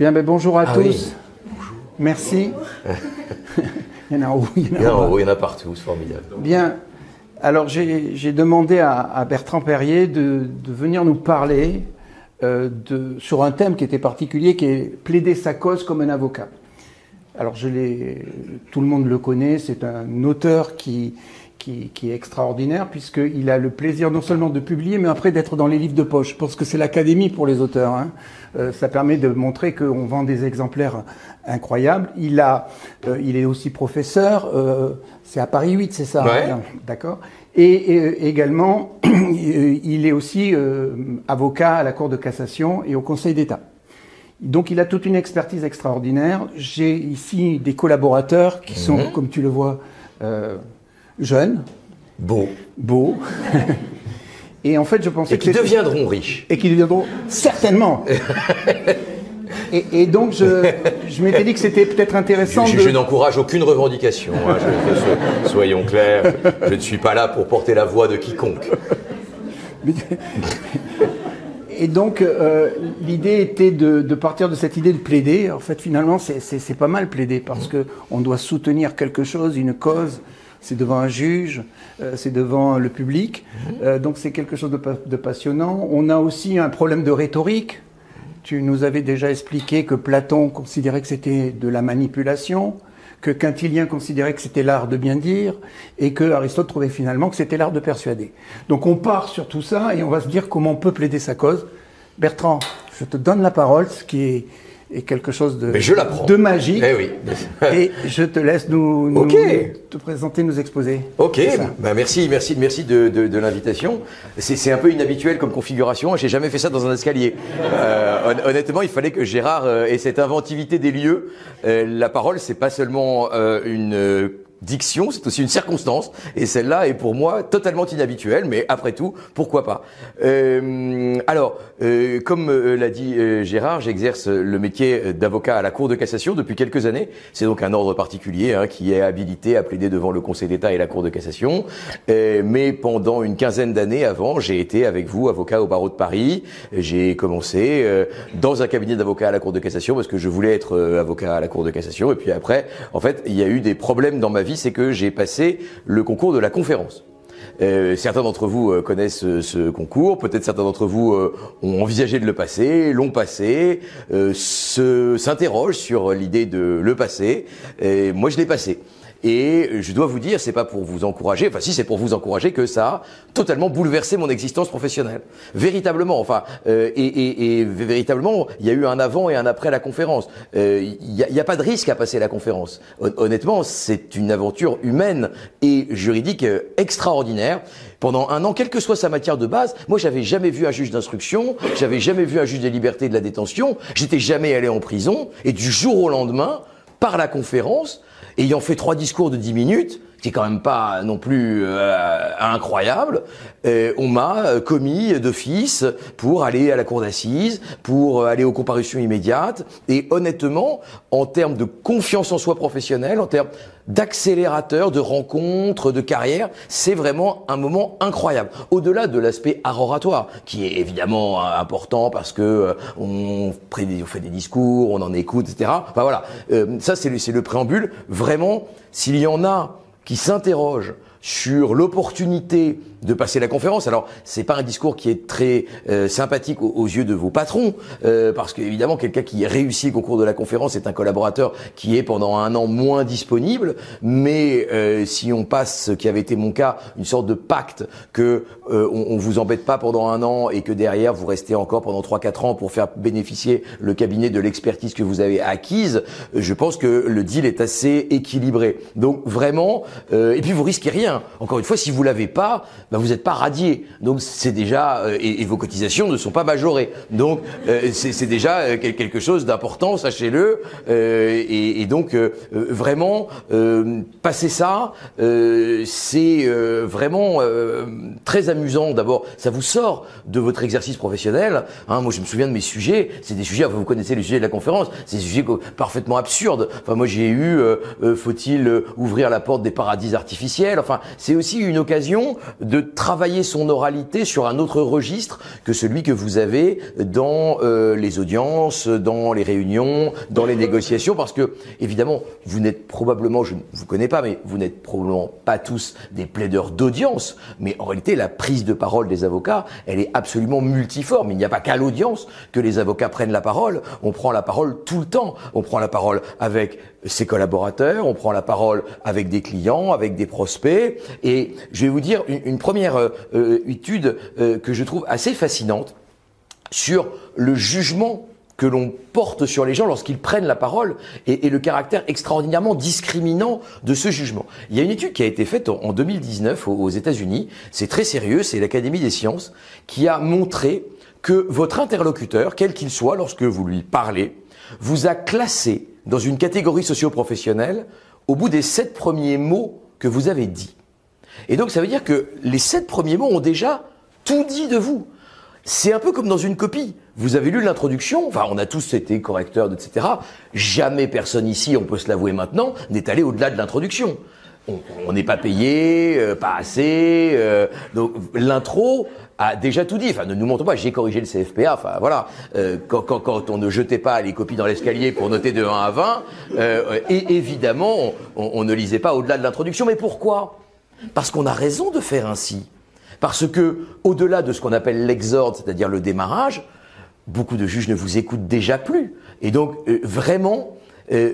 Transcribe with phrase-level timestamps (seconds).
[0.00, 1.14] Bien, ben, bonjour à tous.
[1.98, 2.52] Merci.
[4.10, 5.82] il y en a où Il y en a, il y en a partout, c'est
[5.82, 6.24] formidable.
[6.38, 6.76] Bien.
[7.42, 11.82] Alors j'ai demandé à, Bertrand Perrier de, venir nous parler
[12.42, 16.08] euh, de, sur un thème qui était particulier, qui est plaider sa cause comme un
[16.08, 16.48] avocat.
[17.38, 17.68] Alors je
[18.70, 21.12] tout le monde le connaît, c'est un auteur qui,
[21.60, 25.66] qui, est extraordinaire puisqu'il a le plaisir non seulement de publier, mais après d'être dans
[25.66, 26.36] les livres de poche.
[26.36, 27.92] Pense que c'est l'académie pour les auteurs.
[27.92, 28.10] Hein.
[28.58, 31.04] Euh, ça permet de montrer qu'on vend des exemplaires
[31.46, 32.10] incroyables.
[32.16, 32.68] Il a,
[33.06, 34.50] euh, il est aussi professeur.
[34.54, 37.20] Euh, c'est à Paris 8, c'est ça hein D'accord.
[37.54, 40.54] Et, également, il est aussi
[41.28, 43.60] avocat à la Cour de cassation et au Conseil d'État.
[44.40, 46.46] Donc il a toute une expertise extraordinaire.
[46.56, 49.12] J'ai ici des collaborateurs qui sont, mhm.
[49.12, 49.80] comme tu le vois,
[51.20, 51.62] jeunes.
[52.18, 52.48] Beaux.
[52.76, 53.16] Beaux.
[54.64, 56.46] et en fait, je pensais et qui deviendront riches.
[56.50, 58.04] Et qui deviendront certainement.
[59.72, 62.66] et, donc, je, m'étais dit que c'était peut-être intéressant.
[62.66, 64.32] Je, je n'encourage aucune revendication.
[64.48, 64.58] Hein,
[65.46, 66.34] soyons clairs.
[66.68, 68.68] Je ne suis pas là pour porter la voix de quiconque.
[71.78, 72.68] Et donc, euh,
[73.00, 75.50] l'idée était de, de, partir de cette idée de plaider.
[75.50, 80.20] En fait, finalement, c'est pas mal plaider parce qu'on doit soutenir quelque chose, une cause
[80.60, 81.62] c'est devant un juge,
[82.00, 83.44] euh, c'est devant le public.
[83.44, 83.74] Mhm.
[83.82, 85.88] Euh, donc c'est quelque chose de, passionnant.
[85.90, 87.80] On a aussi un problème de rhétorique.
[88.42, 92.76] Tu nous avais déjà expliqué que Platon considérait que c'était de la manipulation,
[93.20, 95.54] que Quintilien considérait que c'était l'art de bien dire,
[95.98, 98.32] et que Aristote trouvait finalement que c'était l'art de persuader.
[98.68, 101.18] Donc on part sur tout ça et on va se dire comment on peut plaider
[101.18, 101.66] sa cause.
[102.18, 102.60] Bertrand,
[102.98, 104.46] je te donne la parole, ce qui est
[104.92, 105.72] et quelque chose de,
[106.26, 106.82] de magique.
[106.84, 107.10] Eh oui.
[107.72, 109.26] et je te laisse nous,
[109.88, 111.00] te présenter, nous exposer.
[111.18, 111.40] Ok,
[111.78, 114.00] ben merci, merci, merci de, de, l'invitation.
[114.38, 116.16] C'est un peu inhabituel comme configuration.
[116.16, 117.36] J'ai jamais fait ça dans un escalier.
[117.62, 121.32] Euh, honnêtement, il fallait que Gérard euh, ait cette inventivité des lieux.
[121.64, 123.30] Euh, la parole, c'est pas seulement
[123.64, 124.30] une
[124.62, 129.14] diction, c'est aussi une circonstance, et celle-là est pour moi totalement inhabituelle, mais après tout,
[129.34, 129.82] pourquoi pas
[130.22, 135.88] euh, Alors, euh, comme euh, l'a dit Gérard, j'exerce le métier d'avocat à la Cour
[135.88, 137.08] de cassation depuis quelques années.
[137.32, 140.72] C'est donc un ordre particulier hein, qui est habilité à plaider devant le Conseil d'État
[140.72, 141.64] et la Cour de cassation.
[142.08, 146.44] mais pendant une quinzaine d'années avant, j'ai été avec vous avocat au barreau de Paris.
[146.72, 147.86] J'ai commencé
[148.34, 151.36] dans un cabinet d'avocat à la Cour de cassation parce que je voulais être avocat
[151.36, 153.74] à la Cour de cassation, et puis après, en fait, il y a eu des
[153.74, 157.04] problèmes dans ma vie c'est que j'ai passé le concours de la conférence.
[157.62, 162.18] Euh, certains d'entre vous euh, connaissent ce, concours, peut-être certains d'entre vous euh, ont envisagé
[162.18, 163.80] de le passer, l'ont passé,
[164.34, 167.46] s'interrogent sur l'idée de le passer.
[167.80, 168.78] Et moi, je l'ai passé.
[169.22, 172.14] Et je dois vous dire, c'est pas pour vous encourager, enfin si c'est pour vous
[172.14, 173.02] encourager que ça a
[173.34, 175.20] totalement bouleversé mon existence professionnelle,
[175.54, 176.20] véritablement.
[176.20, 179.70] Enfin, euh, et, et, et, véritablement, il y a eu un avant et un après
[179.70, 180.28] la conférence.
[180.56, 182.80] Euh, il n'y a, a, pas de risque à passer la conférence.
[183.00, 187.60] Honnêtement, c'est une aventure humaine et juridique euh, extraordinaire.
[187.98, 190.70] Pendant un an, quelle que soit sa matière de base, moi j'avais jamais vu un
[190.70, 194.68] juge d'instruction, j'avais jamais vu un juge des libertés de la détention, j'étais jamais allé
[194.68, 196.62] en prison, et du jour au lendemain,
[196.98, 198.02] par la conférence,
[198.38, 202.30] ayant fait trois discours de dix minutes, qui est quand même pas non plus euh,
[202.38, 203.22] incroyable,
[203.66, 205.84] euh, on m'a euh, commis d'office
[206.16, 209.64] pour aller à la cour d'assises, pour aller aux comparutions immédiates.
[209.88, 213.48] Et honnêtement, en termes de confiance en soi professionnelle, en termes
[213.88, 218.50] d'accélérateur, de rencontres, de carrière, c'est vraiment un moment incroyable.
[218.70, 225.02] Au-delà de l'aspect arroratoire, qui est évidemment important parce que on, fait des discours, on
[225.02, 225.70] en écoute, etc.
[225.90, 226.22] Enfin voilà,
[226.78, 227.92] ça c'est le préambule.
[228.08, 233.86] Vraiment, s'il y en a qui s'interroge sur l'opportunité de passer la conférence.
[233.86, 237.74] Alors, c'est pas un discours qui est très euh, sympathique aux, yeux de vos patrons,
[238.04, 241.96] euh, parce qu'évidemment, quelqu'un qui réussit au cours de la conférence est un collaborateur qui
[241.96, 243.76] est pendant un an moins disponible.
[244.02, 247.86] Mais euh, si on passe, ce qui avait été mon cas, une sorte de pacte
[248.12, 251.82] que on, on, vous embête pas pendant un an et que derrière vous restez encore
[251.82, 256.04] pendant 3-4 ans pour faire bénéficier le cabinet de l'expertise que vous avez acquise,
[256.34, 258.78] je pense que le deal est assez équilibré.
[258.94, 259.82] Donc vraiment,
[260.12, 261.22] et puis vous risquez rien.
[261.40, 263.86] Encore une fois, si vous l'avez pas, ben vous n'êtes pas radié.
[264.00, 266.92] Donc c'est déjà euh, et, vos cotisations ne sont pas majorées.
[267.10, 270.62] Donc euh, c'est déjà euh, quelque chose d'important, sachez-le.
[270.88, 272.16] Et, et, donc
[272.52, 273.28] vraiment
[274.22, 276.46] passer ça, c'est
[276.84, 277.40] vraiment
[278.24, 278.92] très amusant.
[278.92, 281.64] D'abord, ça vous sort de votre exercice professionnel.
[281.88, 283.10] Hein, moi, je me souviens de mes sujets.
[283.22, 283.64] C'est des sujets.
[283.64, 284.88] vous connaissez les sujets de la conférence.
[285.06, 285.44] C'est des sujets
[285.76, 286.68] parfaitement absurdes.
[286.82, 287.60] Enfin, moi, j'ai eu
[288.16, 290.78] faut-il ouvrir la porte des paradis artificiels.
[290.78, 296.02] Enfin, c'est aussi une occasion de travailler son oralité sur un autre registre que celui
[296.02, 301.54] que vous avez dans euh, les audiences, dans les réunions, dans les négociations, parce que
[301.80, 305.94] évidemment, vous n'êtes probablement, je ne vous connais pas, mais vous n'êtes probablement pas tous
[306.12, 310.60] des plaideurs d'audience, mais en réalité, la prise de parole des avocats, elle est absolument
[310.60, 311.30] multiforme.
[311.30, 313.82] Il n'y a pas qu'à l'audience que les avocats prennent la parole.
[314.02, 315.34] On prend la parole tout le temps.
[315.54, 320.16] On prend la parole avec ses collaborateurs, on prend la parole avec des clients, avec
[320.16, 321.00] des prospects.
[321.22, 325.32] Et je vais vous dire une, première euh, euh, étude euh, que je trouve assez
[325.32, 325.94] fascinante
[326.70, 328.26] sur le jugement
[328.56, 333.62] que l'on porte sur les gens lorsqu'ils prennent la parole et, le caractère extraordinairement discriminant
[333.84, 334.44] de ce jugement.
[334.68, 337.86] Il y a une étude qui a été faite en, 2019 aux, aux États-Unis, c'est
[337.86, 339.54] très sérieux, c'est l'Académie des sciences,
[339.86, 340.84] qui a montré
[341.22, 344.36] que votre interlocuteur, quel qu'il soit, lorsque vous lui parlez,
[344.78, 347.86] vous a classé dans une catégorie socio-professionnelle
[348.28, 350.76] au bout des sept premiers mots que vous avez dit.
[351.48, 353.84] Et donc ça veut dire que les sept premiers mots ont déjà
[354.24, 355.06] tout dit de vous.
[355.64, 356.94] C'est un peu comme dans une copie.
[357.16, 360.06] Vous avez lu l'introduction, enfin on a tous été correcteurs, etc.
[360.54, 364.16] Jamais personne ici, on peut se l'avouer maintenant, n'est allé au-delà de l'introduction.
[365.06, 367.32] On n'est pas payé, euh, pas assez.
[367.34, 367.66] Euh,
[368.34, 369.08] l'intro,
[369.40, 370.10] a déjà tout dit.
[370.10, 371.74] Enfin, ne nous montre pas, j'ai corrigé le CFPA.
[371.74, 372.28] Enfin, voilà.
[372.54, 375.90] Euh, quand, on ne jetait pas les copies dans l'escalier pour noter de 1 à
[375.90, 376.22] 20,
[376.58, 379.86] euh, et évidemment, on, ne lisait pas au-delà de l'introduction.
[379.86, 380.58] Mais pourquoi?
[381.14, 382.68] Parce qu'on a raison de faire ainsi.
[383.18, 386.62] Parce que, au-delà de ce qu'on appelle l'exorde, c'est-à-dire le démarrage,
[387.26, 389.14] beaucoup de juges ne vous écoutent déjà plus.
[389.40, 390.76] Et donc, vraiment,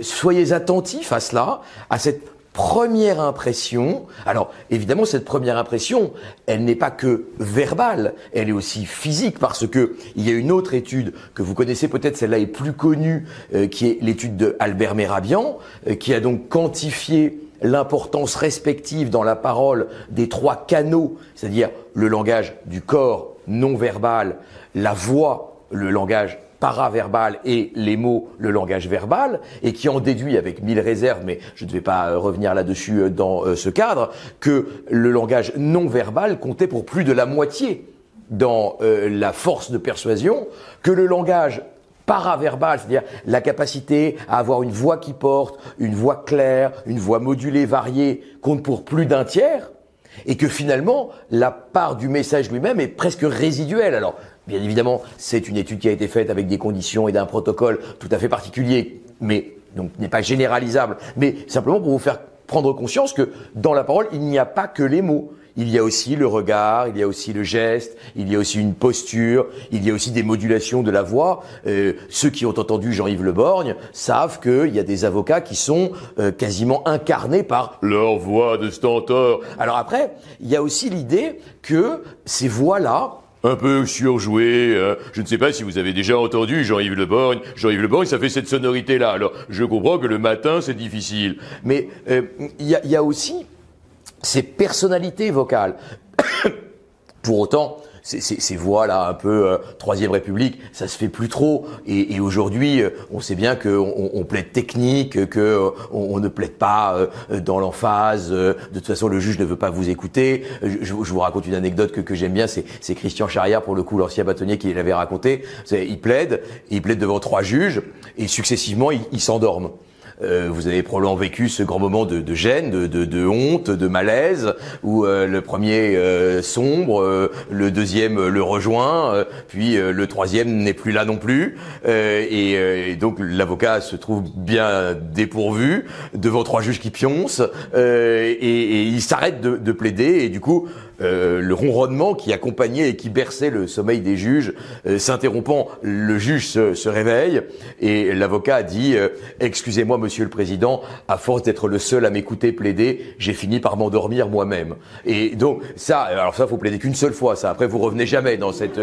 [0.00, 1.61] soyez attentifs à cela,
[1.91, 6.14] à cette première impression, alors évidemment cette première impression,
[6.47, 10.50] elle n'est pas que verbale, elle est aussi physique parce que il y a une
[10.50, 14.56] autre étude que vous connaissez peut-être, celle-là est plus connue, euh, qui est l'étude de
[14.58, 21.19] Albert Merabian, euh, qui a donc quantifié l'importance respective dans la parole des trois canaux,
[21.35, 24.37] c'est-à-dire le langage du corps non verbal,
[24.75, 30.37] la voix, le langage paraverbal et les mots, le langage verbal, et qui en déduit
[30.37, 33.69] avec mille réserves, mais je ne vais pas euh, revenir là-dessus euh, dans euh, ce
[33.69, 37.87] cadre, que le langage non verbal comptait pour plus de la moitié
[38.31, 40.49] dans la force de persuasion,
[40.82, 41.62] que le langage
[42.06, 47.20] paraverbal, c'est-à-dire la capacité à avoir une voix qui porte, une voix claire, une voix
[47.20, 49.70] modulée, variée, compte pour plus d'un tiers,
[50.25, 53.94] et que finalement, la part du message lui-même est presque résiduelle.
[53.94, 54.17] Alors,
[54.47, 57.81] Bien évidemment, c'est une étude qui a été faite avec des conditions et d'un protocole
[57.99, 62.73] tout à fait particulier, mais donc n'est pas généralisable, mais simplement pour vous faire prendre
[62.73, 65.33] conscience que dans la parole, il n'y a pas que les mots.
[65.59, 68.39] Il y a aussi le regard, il y a aussi le geste, il y a
[68.39, 71.43] aussi une posture, il y a aussi des modulations de la voix.
[71.67, 75.57] Euh, ceux qui ont entendu Jean-Yves Le Borgne savent qu'il y a des avocats qui
[75.57, 79.41] sont euh, quasiment incarnés par leur voix de stentor.
[79.59, 84.75] Alors après, il y a aussi l'idée que ces voix-là, un peu surjoué.
[84.75, 87.41] Euh, je ne sais pas si vous avez déjà entendu Jean-Yves Le Borgne.
[87.55, 89.11] Jean-Yves Le Borgne, ça fait cette sonorité-là.
[89.11, 91.38] Alors, je comprends que le matin, c'est difficile.
[91.65, 92.23] Mais euh,
[92.59, 93.47] il y, y, a aussi
[94.23, 95.77] ces personnalités vocales.
[97.23, 101.67] Pour autant, ces, voix-là un peu euh, Troisième République, ça se fait plus trop.
[101.87, 106.53] Et, aujourd'hui, euh, on sait bien qu'on on plaide technique, que euh, on, ne plaide
[106.53, 106.97] pas
[107.31, 108.31] dans l'emphase.
[108.31, 110.44] de toute façon, le juge ne veut pas vous écouter.
[110.62, 112.47] Je, vous raconte une anecdote que, j'aime bien.
[112.47, 115.44] C'est Christian Charrière, pour le coup, l'ancien bâtonnier, qui l'avait raconté.
[115.70, 117.82] Il plaide, il plaide devant trois juges,
[118.17, 119.70] et successivement, il s'endorment.
[120.23, 123.71] Euh, vous avez probablement vécu ce grand moment de, de gêne, de, de, de, honte,
[123.71, 130.57] de malaise, où euh, le premier euh, sombre, le deuxième le rejoint, puis le troisième
[130.57, 132.52] n'est plus là non plus, et,
[132.90, 137.43] et, donc l'avocat se trouve bien dépourvu devant trois juges qui pioncent,
[137.75, 140.69] et, et, il s'arrête de, de plaider, et du coup
[141.03, 144.55] euh, le ronronnement qui accompagnait et qui berçait le sommeil des juges.
[144.87, 147.43] Euh, s'interrompant, le juge se, réveille
[147.81, 149.09] et l'avocat a dit euh,
[149.41, 153.76] Excusez-moi, Monsieur le Président, à force d'être le seul à m'écouter plaider, j'ai fini par
[153.76, 154.76] m'endormir moi-même.
[155.05, 157.37] Et donc ça, alors ça, faut plaider qu'une seule fois.
[157.37, 158.81] Ça, après, vous revenez jamais dans cette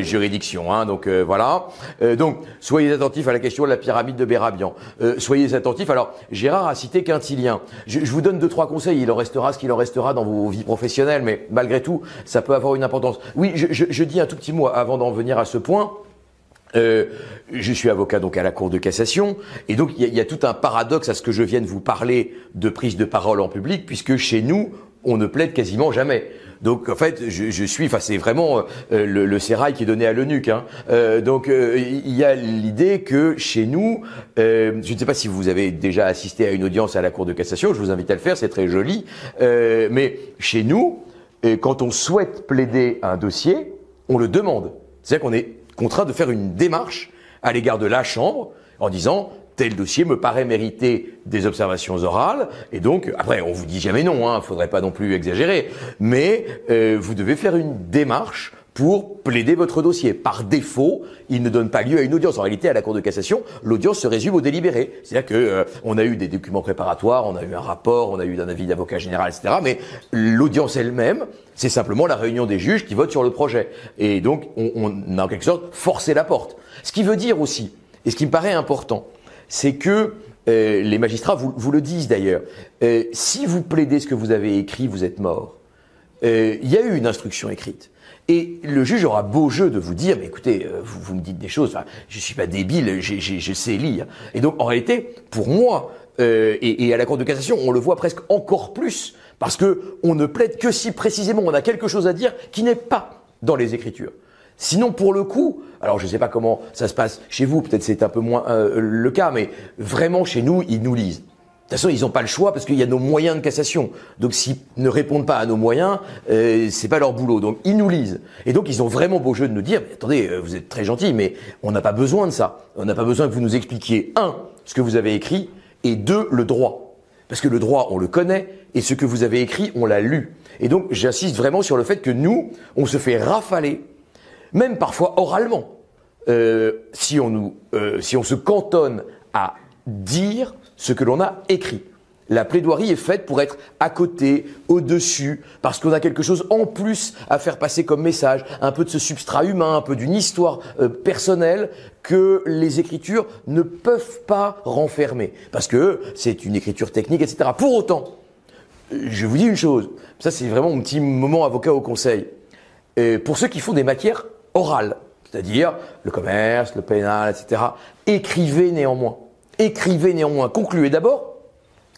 [0.00, 0.72] juridiction.
[0.72, 1.68] Hein, donc voilà.
[2.16, 4.74] donc soyez attentifs à la question de la pyramide de Bérabian.
[5.18, 5.90] soyez attentifs.
[5.90, 7.60] Alors Gérard a cité Quintilien.
[7.86, 9.00] Je, je, vous donne deux trois conseils.
[9.00, 12.42] Il en restera ce qu'il en restera dans vos vies professionnelles, mais malgré tout, ça
[12.42, 13.18] peut avoir une importance.
[13.34, 15.92] Oui, je, dis un tout petit mot avant d'en venir à ce point.
[16.74, 17.06] Euh,
[17.52, 19.36] je suis avocat donc à la Cour de cassation,
[19.68, 21.80] et donc il y, a tout un paradoxe à ce que je viens de vous
[21.80, 24.70] parler de prise de parole en public, puisque chez nous,
[25.04, 26.30] on ne plaide quasiment jamais.
[26.62, 30.06] Donc en fait, je, suis, enfin c'est vraiment euh, le, le sérail qui est donné
[30.06, 30.48] à l'eunuque.
[30.48, 30.64] Hein.
[30.88, 34.02] Euh, donc il y a l'idée que chez nous,
[34.38, 37.26] je ne sais pas si vous avez déjà assisté à une audience à la Cour
[37.26, 39.04] de cassation, je vous invite à le faire, c'est très joli.
[39.40, 41.02] mais chez nous,
[41.60, 43.74] quand on souhaite plaider un dossier,
[44.08, 44.72] on le demande.
[45.02, 47.10] C'est-à-dire qu'on est contraint de faire une démarche
[47.42, 52.48] à l'égard de la Chambre en disant tel dossier me paraît mériter des observations orales,
[52.72, 55.70] et donc, après, on vous dit jamais non, hein, faudrait pas non plus exagérer,
[56.00, 60.14] mais euh, vous devez faire une démarche pour plaider votre dossier.
[60.14, 62.38] Par défaut, il ne donne pas lieu à une audience.
[62.38, 65.00] En réalité, à la Cour de cassation, l'audience se résume au délibéré.
[65.04, 68.18] C'est-à-dire que euh, on a eu des documents préparatoires, on a eu un rapport, on
[68.18, 69.56] a eu un avis d'avocat général, etc.
[69.62, 69.78] Mais
[70.10, 73.68] l'audience elle-même, c'est simplement la réunion des juges qui votent sur le projet.
[73.98, 76.56] Et donc, on, on a en quelque sorte forcé la porte.
[76.82, 77.72] Ce qui veut dire aussi,
[78.04, 79.06] et ce qui me paraît important,
[79.48, 80.14] c'est que
[80.48, 82.42] euh, les magistrats vous, le disent d'ailleurs.
[82.82, 85.56] Euh, si vous plaidez ce que vous avez écrit, vous êtes mort.
[86.24, 87.90] Euh, il y a eu une instruction écrite.
[88.32, 91.36] Et le juge aura beau jeu de vous dire, mais écoutez, vous, vous me dites
[91.36, 91.76] des choses,
[92.08, 94.06] je suis pas débile, je sais lire.
[94.32, 97.78] Et donc, en réalité, pour moi, et, et, à la Cour de cassation, on le
[97.78, 101.88] voit presque encore plus, parce que on ne plaide que si précisément on a quelque
[101.88, 104.12] chose à dire qui n'est pas dans les Écritures.
[104.56, 107.60] Sinon, pour le coup, alors je ne sais pas comment ça se passe chez vous,
[107.60, 111.22] peut-être c'est un peu moins euh, le cas, mais vraiment chez nous, ils nous lisent.
[111.72, 113.40] De toute façon, ils n'ont pas le choix parce qu'il y a nos moyens de
[113.40, 113.92] cassation.
[114.18, 117.40] Donc, s'ils ne répondent pas à nos moyens, euh, c'est pas leur boulot.
[117.40, 118.20] Donc, ils nous lisent.
[118.44, 120.68] Et donc, ils ont vraiment beau jeu de nous dire mais attendez, euh, vous êtes
[120.68, 122.60] très gentil, mais on n'a pas besoin de ça.
[122.76, 124.36] On n'a pas besoin que vous nous expliquiez un
[124.66, 125.48] ce que vous avez écrit
[125.82, 126.94] et deux le droit.
[127.28, 130.02] Parce que le droit, on le connaît, et ce que vous avez écrit, on l'a
[130.02, 130.36] lu.
[130.60, 133.80] Et donc, j'insiste vraiment sur le fait que nous, on se fait rafaler
[134.52, 135.70] même parfois oralement,
[136.28, 139.54] euh, si, on nous, euh, si on se cantonne à
[139.86, 141.80] dire ce que l'on a écrit.
[142.28, 146.66] La plaidoirie est faite pour être à côté, au-dessus, parce qu'on a quelque chose en
[146.66, 150.12] plus à faire passer comme message, un peu de ce substrat humain, un peu d'une
[150.12, 151.70] histoire euh, personnelle
[152.02, 157.50] que les écritures ne peuvent pas renfermer, parce que c'est une écriture technique, etc.
[157.56, 158.16] Pour autant,
[158.90, 162.26] je vous dis une chose, ça c'est vraiment mon petit moment avocat au conseil.
[163.24, 164.96] pour ceux qui font des matières oral,
[165.30, 167.62] c'est-à-dire le commerce, le pénal, etc.
[168.06, 169.16] Écrivez néanmoins.
[169.58, 170.48] Écrivez néanmoins.
[170.48, 171.36] Concluez d'abord.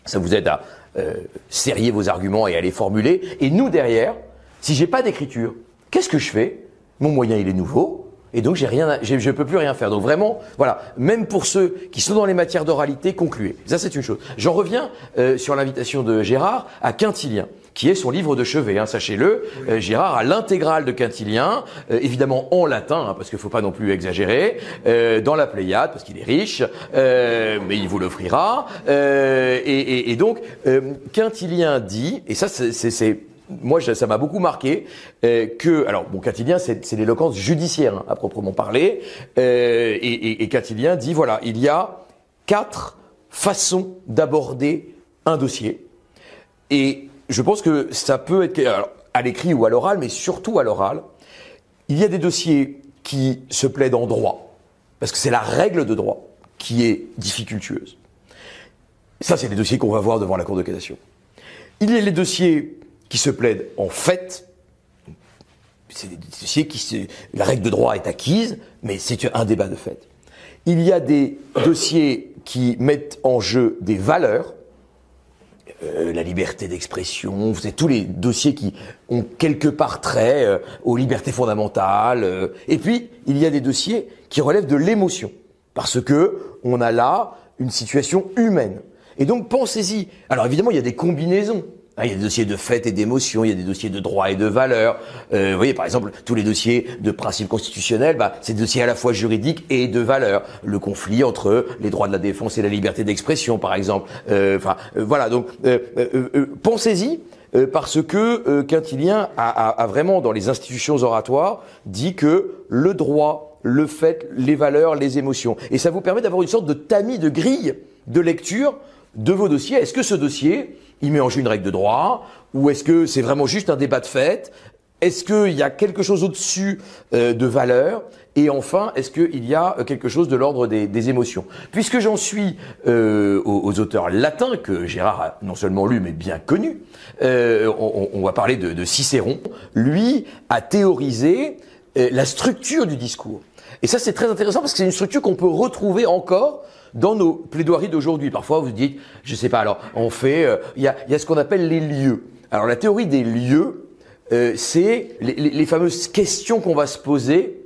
[0.04, 0.62] Ça vous aide à
[0.96, 1.14] euh,
[1.48, 3.20] serrer vos arguments et à les formuler.
[3.40, 4.14] Et nous, derrière,
[4.60, 5.54] si j'ai pas d'écriture,
[5.90, 6.60] qu'est-ce que je fais?
[7.00, 8.10] Mon moyen, il est nouveau.
[8.32, 9.90] Et donc, j'ai rien, je ne peux plus rien faire.
[9.90, 13.56] Donc vraiment, voilà, même pour ceux qui sont dans les matières d'oralité, concluez.
[13.64, 14.18] Ça, c'est une chose.
[14.36, 18.78] J'en reviens euh, sur l'invitation de Gérard à Quintilien qui est son livre de chevet.
[18.78, 23.38] Hein, Sachez-le, euh, Gérard a l'intégrale de Quintilien, euh, évidemment en latin, hein, parce qu'il
[23.38, 26.62] faut pas non plus exagérer, euh, dans la Pléiade, parce qu'il est riche,
[26.94, 28.66] mais il vous l'offrira.
[28.86, 30.38] Et, et, et, donc,
[31.12, 34.86] Quintilien dit, et ça c'est moi, ça m'a beaucoup marqué
[35.22, 39.02] que, alors, bon, Quintilien, c'est l'éloquence judiciaire hein, à proprement parler,
[39.38, 42.04] euh, et, et, Quintilien dit voilà, il y a
[42.46, 42.96] quatre
[43.30, 44.94] façons d'aborder
[45.26, 45.86] un dossier,
[46.70, 50.62] et je pense que ça peut être à l'écrit ou à l'oral, mais surtout à
[50.62, 51.02] l'oral.
[51.88, 54.56] Il y a des dossiers qui se plaident en droit,
[55.00, 56.26] parce que c'est la règle de droit
[56.58, 57.96] qui est difficultueuse.
[59.20, 60.96] Ça, c'est des dossiers qu'on va voir devant la Cour de cassation.
[61.80, 62.78] Il y a les dossiers
[63.08, 64.48] qui se plaident en fait.
[65.88, 69.76] C'est des dossiers qui, la règle de droit est acquise, mais c'est un débat de
[69.76, 70.08] fait.
[70.66, 74.54] Il y a des dossiers qui mettent en jeu des valeurs,
[75.82, 78.74] euh, la liberté d'expression, vous savez, tous les dossiers qui
[79.08, 82.22] ont quelque part trait euh, aux libertés fondamentales.
[82.22, 82.48] Euh.
[82.68, 85.32] et puis, il y a des dossiers qui relèvent de l'émotion,
[85.72, 88.80] parce que on a là une situation humaine.
[89.16, 90.08] Et donc, pensez-y.
[90.28, 91.64] Alors, évidemment, il y a des combinaisons.
[91.96, 93.88] Ah, il y a des dossiers de fait et d'émotion, il y a des dossiers
[93.88, 94.98] de droit et de valeur.
[95.32, 98.82] Euh, vous voyez, par exemple, tous les dossiers de principe constitutionnel, bah, c'est des dossiers
[98.82, 100.42] à la fois juridiques et de valeur.
[100.64, 104.10] Le conflit entre les droits de la défense et la liberté d'expression, par exemple.
[104.28, 105.28] Euh, enfin, euh, voilà.
[105.28, 105.46] Donc,
[106.62, 107.20] pensez-y.
[107.72, 113.60] Parce que Quintilien a, a, a vraiment, dans les institutions oratoires, dit que le droit,
[113.62, 115.56] le fait, les valeurs, les émotions.
[115.70, 117.76] Et ça vous permet d'avoir une sorte de tamis de grille
[118.08, 118.74] de lecture
[119.16, 119.76] de vos dossiers.
[119.76, 123.06] Est-ce que ce dossier, il met en jeu une règle de droit ou est-ce que
[123.06, 124.52] c'est vraiment juste un débat de fait?
[125.00, 126.80] Est-ce qu'il y a quelque chose au-dessus
[127.12, 128.04] euh, de valeur?
[128.36, 131.44] Et enfin, est-ce qu'il y a euh, quelque chose de l'ordre des, émotions?
[131.72, 132.56] Puisque j'en suis
[132.86, 136.78] euh, aux, auteurs latins que Gérard a non seulement lu mais bien connu,
[137.20, 139.40] on, va parler de, de, Cicéron.
[139.74, 141.58] Lui a théorisé
[141.96, 143.42] la structure du discours.
[143.82, 146.62] Et ça, c'est très intéressant parce que c'est une structure qu'on peut retrouver encore
[146.94, 148.30] dans nos plaidoiries d'aujourd'hui.
[148.30, 151.18] Parfois, vous dites, je sais pas, alors on fait, euh, il y, a, y, a,
[151.18, 152.24] ce qu'on appelle les lieux.
[152.50, 153.88] Alors la théorie des lieux,
[154.32, 157.60] euh, c'est les, les- les fameuses questions qu'on va se poser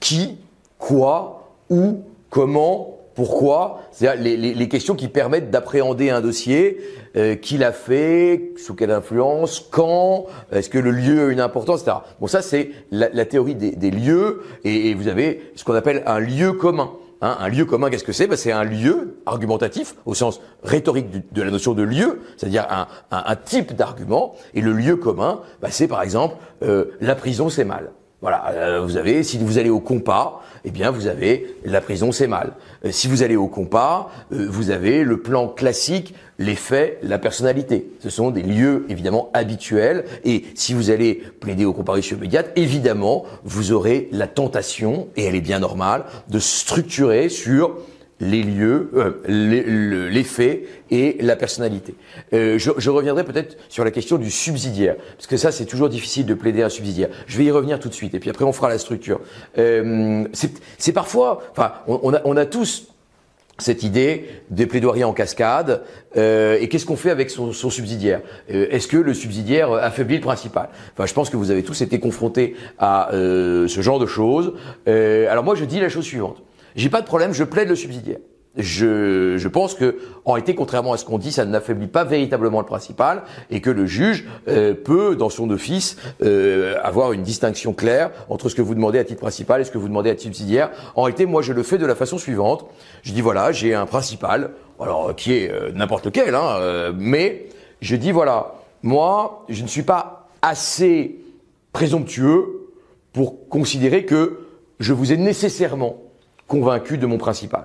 [0.00, 0.36] qui,
[0.78, 6.78] quoi, où, comment, pourquoi, c'est-à-dire les, les- les questions qui permettent d'appréhender un dossier,
[7.16, 11.82] euh, qui l'a fait, sous quelle influence, quand, est-ce que le lieu a une importance,
[11.82, 11.98] etc.
[12.20, 15.74] Bon, ça c'est la, la théorie des, des lieux, et, et vous avez ce qu'on
[15.74, 16.90] appelle un lieu commun.
[17.20, 18.26] Hein, un lieu commun, qu'est-ce que c'est?
[18.26, 22.66] Ben, C'est un lieu argumentatif au sens rhétorique du- de la notion de lieu, c'est-à-dire
[22.68, 24.34] un, un- type d'argument.
[24.52, 27.92] Et le lieu commun, ben, c'est par exemple euh, la prison, c'est mal.
[28.20, 32.10] Voilà, euh, vous avez, si vous allez au compas, eh bien vous avez la prison,
[32.10, 32.54] c'est mal.
[32.84, 37.18] Euh, si vous allez au compas, euh, vous avez le plan classique, les faits, la
[37.18, 37.86] personnalité.
[38.00, 40.04] Ce sont des lieux évidemment habituels.
[40.24, 45.34] Et si vous allez plaider aux comparutions immédiates, évidemment, vous aurez la tentation, et elle
[45.34, 47.76] est bien normale, de structurer sur
[48.20, 51.94] les lieux, euh, les, le- les faits et la personnalité.
[52.32, 55.88] Euh, je, je reviendrai peut-être sur la question du subsidiaire, parce que ça c'est toujours
[55.88, 57.08] difficile de plaider un subsidiaire.
[57.26, 59.20] Je vais y revenir tout de suite, et puis après on fera la structure.
[59.58, 62.88] Euh, c'est c'est parfois, enfin, on, on a, on a tous
[63.58, 65.82] cette idée des plaidoiries en cascade
[66.16, 68.20] euh, et qu'est-ce qu'on fait avec son, son subsidiaire?
[68.52, 70.70] Euh, Est-ce que le subsidiaire affaiblit le principal?
[70.92, 74.54] Enfin, je pense que vous avez tous été confrontés à euh, ce genre de choses.
[74.88, 76.42] Euh, alors moi, je dis la chose suivante
[76.74, 78.18] j'ai pas de problème, je plaide le subsidiaire.
[78.56, 82.60] Je, je pense que, en réalité, contrairement à ce qu'on dit, ça n'affaiblit pas véritablement
[82.60, 87.72] le principal et que le juge euh, peut, dans son office, euh, avoir une distinction
[87.72, 90.14] claire entre ce que vous demandez à titre principal et ce que vous demandez à
[90.14, 90.70] titre subsidiaire.
[90.94, 92.66] En réalité, moi, je le fais de la façon suivante.
[93.02, 97.46] Je dis voilà, j'ai un principal, alors qui est euh, n'importe lequel, hein, euh, mais
[97.80, 98.54] je dis voilà,
[98.84, 101.16] moi, je ne suis pas assez
[101.72, 102.70] présomptueux
[103.12, 104.46] pour considérer que
[104.78, 106.03] je vous ai nécessairement
[106.54, 107.64] convaincu de mon principal.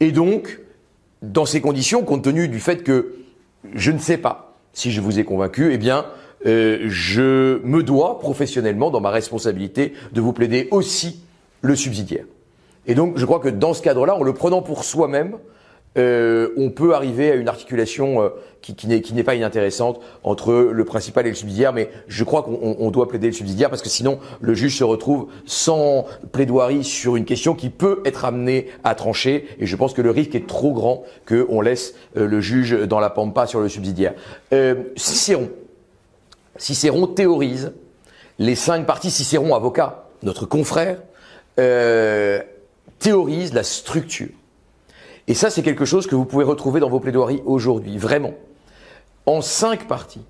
[0.00, 0.60] Et donc,
[1.22, 3.14] dans ces conditions, compte tenu du fait que
[3.74, 6.04] je ne sais pas si je vous ai convaincu, eh bien,
[6.46, 11.22] euh, je me dois professionnellement, dans ma responsabilité, de vous plaider aussi
[11.62, 12.26] le subsidiaire.
[12.86, 15.38] Et donc, je crois que dans ce cadre-là, en le prenant pour soi-même,
[15.96, 18.28] euh, on peut arriver à une articulation euh,
[18.62, 22.58] qui, qui n'est pas inintéressante entre le principal et le subsidiaire, mais je crois qu'on
[22.62, 26.82] on- on doit plaider le subsidiaire parce que sinon le juge se retrouve sans plaidoirie
[26.82, 30.34] sur une question qui peut être amenée à trancher, et je pense que le risque
[30.34, 34.14] est trop grand qu'on laisse euh, le juge dans la pampa sur le subsidiaire.
[34.52, 35.50] Euh, Cicéron,
[36.56, 37.72] Cicéron théorise
[38.38, 39.10] les cinq parties.
[39.10, 40.98] Cicéron, avocat, notre confrère,
[41.60, 42.40] euh,
[42.98, 44.28] théorise la structure.
[45.26, 48.34] Et ça, c'est quelque chose que vous pouvez retrouver dans vos plaidoiries aujourd'hui, vraiment.
[49.26, 50.24] En cinq parties.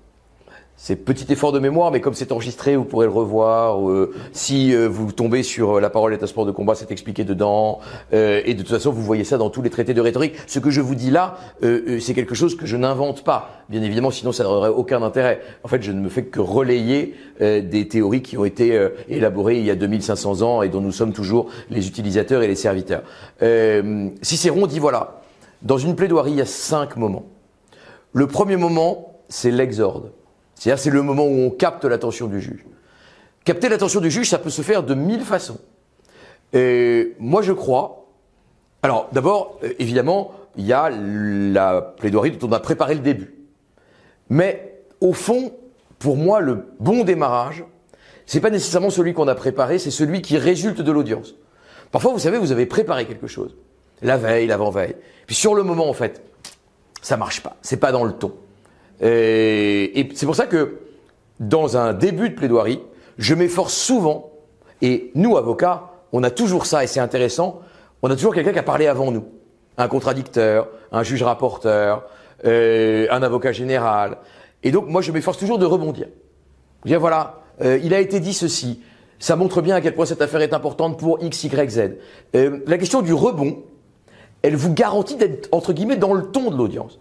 [0.77, 3.89] C'est petit effort de mémoire, mais comme c'est enregistré, vous pourrez le revoir.
[3.89, 6.91] euh, si euh, vous tombez sur euh, La parole est un sport de combat, c'est
[6.91, 7.79] expliqué dedans.
[8.11, 10.35] Et de toute façon, vous voyez ça dans tous les traités de rhétorique.
[10.47, 13.63] Ce que je vous dis là, c'est quelque chose que je n'invente pas.
[13.69, 15.41] Bien évidemment, sinon ça n'aurait aucun intérêt.
[15.63, 19.65] En fait, je ne me fais que relayer des théories qui ont été élaborées il
[19.65, 23.03] y a 2500 ans et dont nous sommes toujours les utilisateurs et les serviteurs.
[24.21, 25.21] Cicéron dit voilà,
[25.61, 27.25] dans une plaidoirie, il y a cinq moments.
[28.13, 30.11] Le premier moment, c'est l'exorde.
[30.55, 32.65] C'est-à-dire, c'est le moment où on capte l'attention du juge.
[33.43, 35.59] Capter l'attention du juge, ça peut se faire de mille façons.
[36.53, 38.07] Et moi, je crois.
[38.81, 43.35] Alors, d'abord, euh, évidemment, il y a la plaidoirie dont on a préparé le début.
[44.29, 45.53] Mais, au fond,
[45.99, 47.63] pour moi, le bon démarrage,
[48.25, 51.35] c'est pas nécessairement celui qu'on a préparé, c'est celui qui résulte de l'audience.
[51.91, 53.55] Parfois, vous savez, vous avez préparé quelque chose.
[54.01, 54.95] La veille, l'avant-veille.
[55.27, 56.23] Puis sur le moment, en fait,
[57.01, 57.57] ça marche pas.
[57.61, 58.33] C'est pas dans le ton.
[59.01, 60.79] Et, et c'est pour ça que
[61.39, 62.81] dans un début de plaidoirie,
[63.17, 64.31] je m'efforce souvent,
[64.81, 67.61] et nous, avocats, on a toujours ça, et c'est intéressant,
[68.01, 69.25] on a toujours quelqu'un qui a parlé avant nous.
[69.77, 72.03] Un contradicteur, un juge rapporteur,
[72.45, 74.17] euh, un avocat général.
[74.63, 76.07] Et donc, moi, je m'efforce toujours de rebondir.
[76.85, 78.81] Dire, voilà, euh, il a été dit ceci.
[79.19, 81.79] Ça montre bien à quel point cette affaire est importante pour X, Y, Z.
[82.35, 83.63] Euh, la question du rebond,
[84.41, 86.99] elle vous garantit d'être, entre guillemets, dans le ton de l'audience.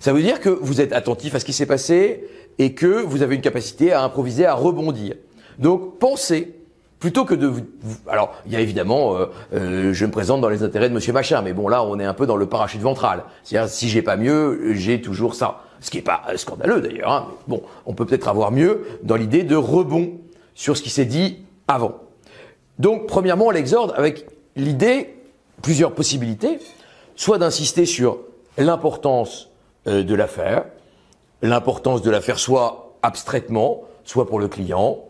[0.00, 2.24] Ça veut dire que vous êtes attentif à ce qui s'est passé
[2.58, 5.14] et que vous avez une capacité à improviser, à rebondir.
[5.58, 6.54] Donc pensez,
[7.00, 7.60] plutôt que de vous...
[8.08, 11.12] Alors, il y a évidemment, euh, euh, je me présente dans les intérêts de Monsieur
[11.12, 13.24] Machin, mais bon là, on est un peu dans le parachute ventral.
[13.44, 15.62] C'est-à-dire, si j'ai pas mieux, j'ai toujours ça.
[15.80, 17.12] Ce qui est pas euh, scandaleux d'ailleurs.
[17.12, 17.28] Hein.
[17.46, 20.12] Bon, on peut peut-être avoir mieux dans l'idée de rebond
[20.54, 22.00] sur ce qui s'est dit avant.
[22.78, 25.14] Donc, premièrement, l'exorde avec l'idée,
[25.62, 26.58] plusieurs possibilités,
[27.14, 28.18] soit d'insister sur
[28.56, 29.50] l'importance
[29.86, 30.64] de l'affaire,
[31.42, 35.04] l'importance de l'affaire soit abstraitement, soit pour le client,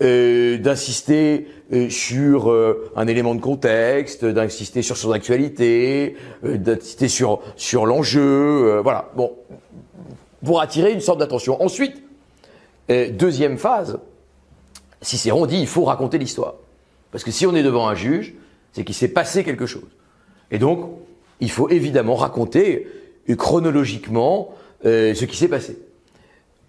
[0.00, 7.08] euh, d'insister euh, sur euh, un élément de contexte, d'insister sur son actualité, euh, d'insister
[7.08, 9.10] sur sur l'enjeu, euh, voilà.
[9.16, 9.32] Bon,
[10.44, 11.60] pour attirer une sorte d'attention.
[11.60, 12.00] Ensuite,
[12.90, 13.98] euh, deuxième phase,
[15.02, 16.54] Cicéron dit il faut raconter l'histoire.
[17.10, 18.34] Parce que si on est devant un juge,
[18.72, 19.88] c'est qu'il s'est passé quelque chose.
[20.52, 20.90] Et donc,
[21.40, 22.97] il faut évidemment raconter euh,
[23.36, 25.78] chronologiquement euh, ce qui s'est passé.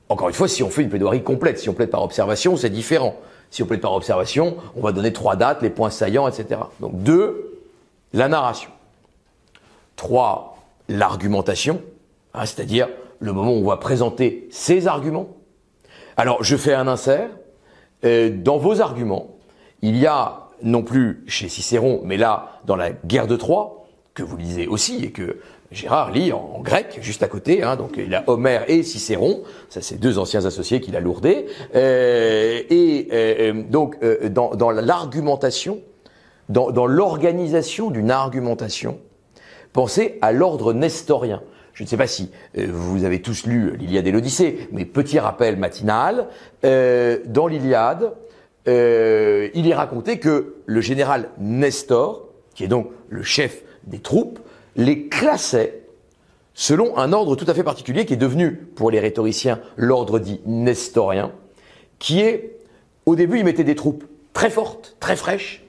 [0.10, 2.70] Encore une fois, si on fait une plaidoirie complète, si on plaide par observation, c'est
[2.70, 3.16] différent.
[3.52, 6.62] Si on plaide par observation, on va donner trois dates, les points saillants, etc.
[6.80, 7.60] Donc deux,
[8.14, 8.72] la narration.
[9.96, 11.82] Trois, l'argumentation,
[12.34, 15.30] hein, c'est-à-dire le moment où on va présenter ses arguments.
[16.18, 17.30] Alors, je fais un insert.
[18.06, 19.36] Euh, dans vos arguments,
[19.82, 24.24] il y a non plus chez Cicéron, mais là, dans la guerre de Troie, que
[24.24, 25.38] vous lisez aussi et que
[25.72, 27.62] Gérard lit en, grec, juste à côté.
[27.64, 31.46] Hein, donc il a Homère et Cicéron, ça c'est deux anciens associés qu'il a lourdés.
[31.76, 35.82] Euh, et euh, donc dans, l'argumentation,
[36.50, 39.00] dans, l'organisation d'une argumentation,
[39.74, 41.42] pensez à l'ordre nestorien.
[41.80, 45.18] Je ne sais pas si euh, vous avez tous lu l'Iliade et l'Odyssée, mais petit
[45.18, 46.28] rappel matinal,
[46.66, 48.12] euh, dans l'Iliade,
[48.68, 54.40] euh, il est raconté que le général Nestor, qui est donc le chef des troupes,
[54.76, 55.84] les classait
[56.54, 60.42] selon un ordre tout à fait particulier qui est devenu, pour les rhétoriciens, l'ordre dit
[60.46, 61.32] nestorien,
[62.00, 62.58] qui est,
[63.06, 64.04] au début, il mettait des troupes
[64.34, 65.64] très fortes, très fraîches,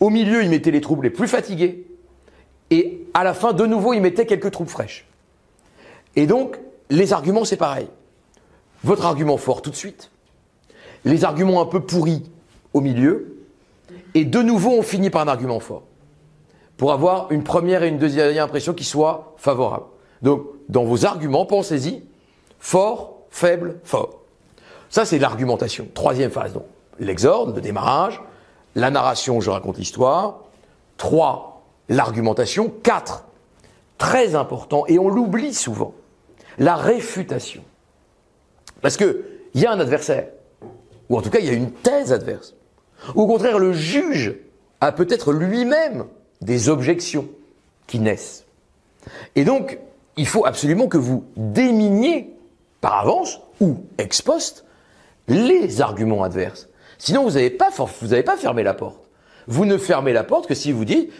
[0.00, 1.86] au milieu, il mettait les troupes les plus fatiguées,
[2.70, 5.06] et à la fin, de nouveau, il mettait quelques troupes fraîches.
[6.16, 6.58] Et donc,
[6.90, 7.86] les arguments, c'est pareil.
[8.82, 10.10] Votre argument fort tout de suite,
[11.04, 12.24] les arguments un peu pourris
[12.74, 13.36] au milieu,
[14.14, 15.84] et de nouveau, on finit par un argument fort,
[16.78, 19.84] pour avoir une première et une deuxième impression qui soient favorables.
[20.22, 22.04] Donc, dans vos arguments, pensez-y,
[22.60, 24.20] fort, faible, fort.
[24.88, 25.86] Ça, c'est l'argumentation.
[25.92, 26.64] Troisième phase, donc.
[27.00, 28.20] L'exorde, le démarrage,
[28.74, 30.40] la narration, je raconte l'histoire.
[30.96, 32.72] Trois, l'argumentation.
[32.82, 33.24] Quatre,
[33.98, 35.94] très important, et on l'oublie souvent,
[36.58, 37.62] la réfutation.
[38.80, 40.28] Parce qu'il y a un adversaire,
[41.08, 42.54] ou en tout cas il y a une thèse adverse.
[43.14, 44.36] Ou au contraire, le juge
[44.80, 46.06] a peut-être lui-même
[46.40, 47.28] des objections
[47.86, 48.44] qui naissent.
[49.34, 49.78] Et donc,
[50.16, 52.30] il faut absolument que vous déminiez
[52.80, 54.64] par avance ou ex post
[55.28, 56.68] les arguments adverses.
[56.98, 59.00] Sinon, vous n'avez pas, vous n'avez pas fermé la porte.
[59.46, 61.10] Vous ne fermez la porte que si vous dites,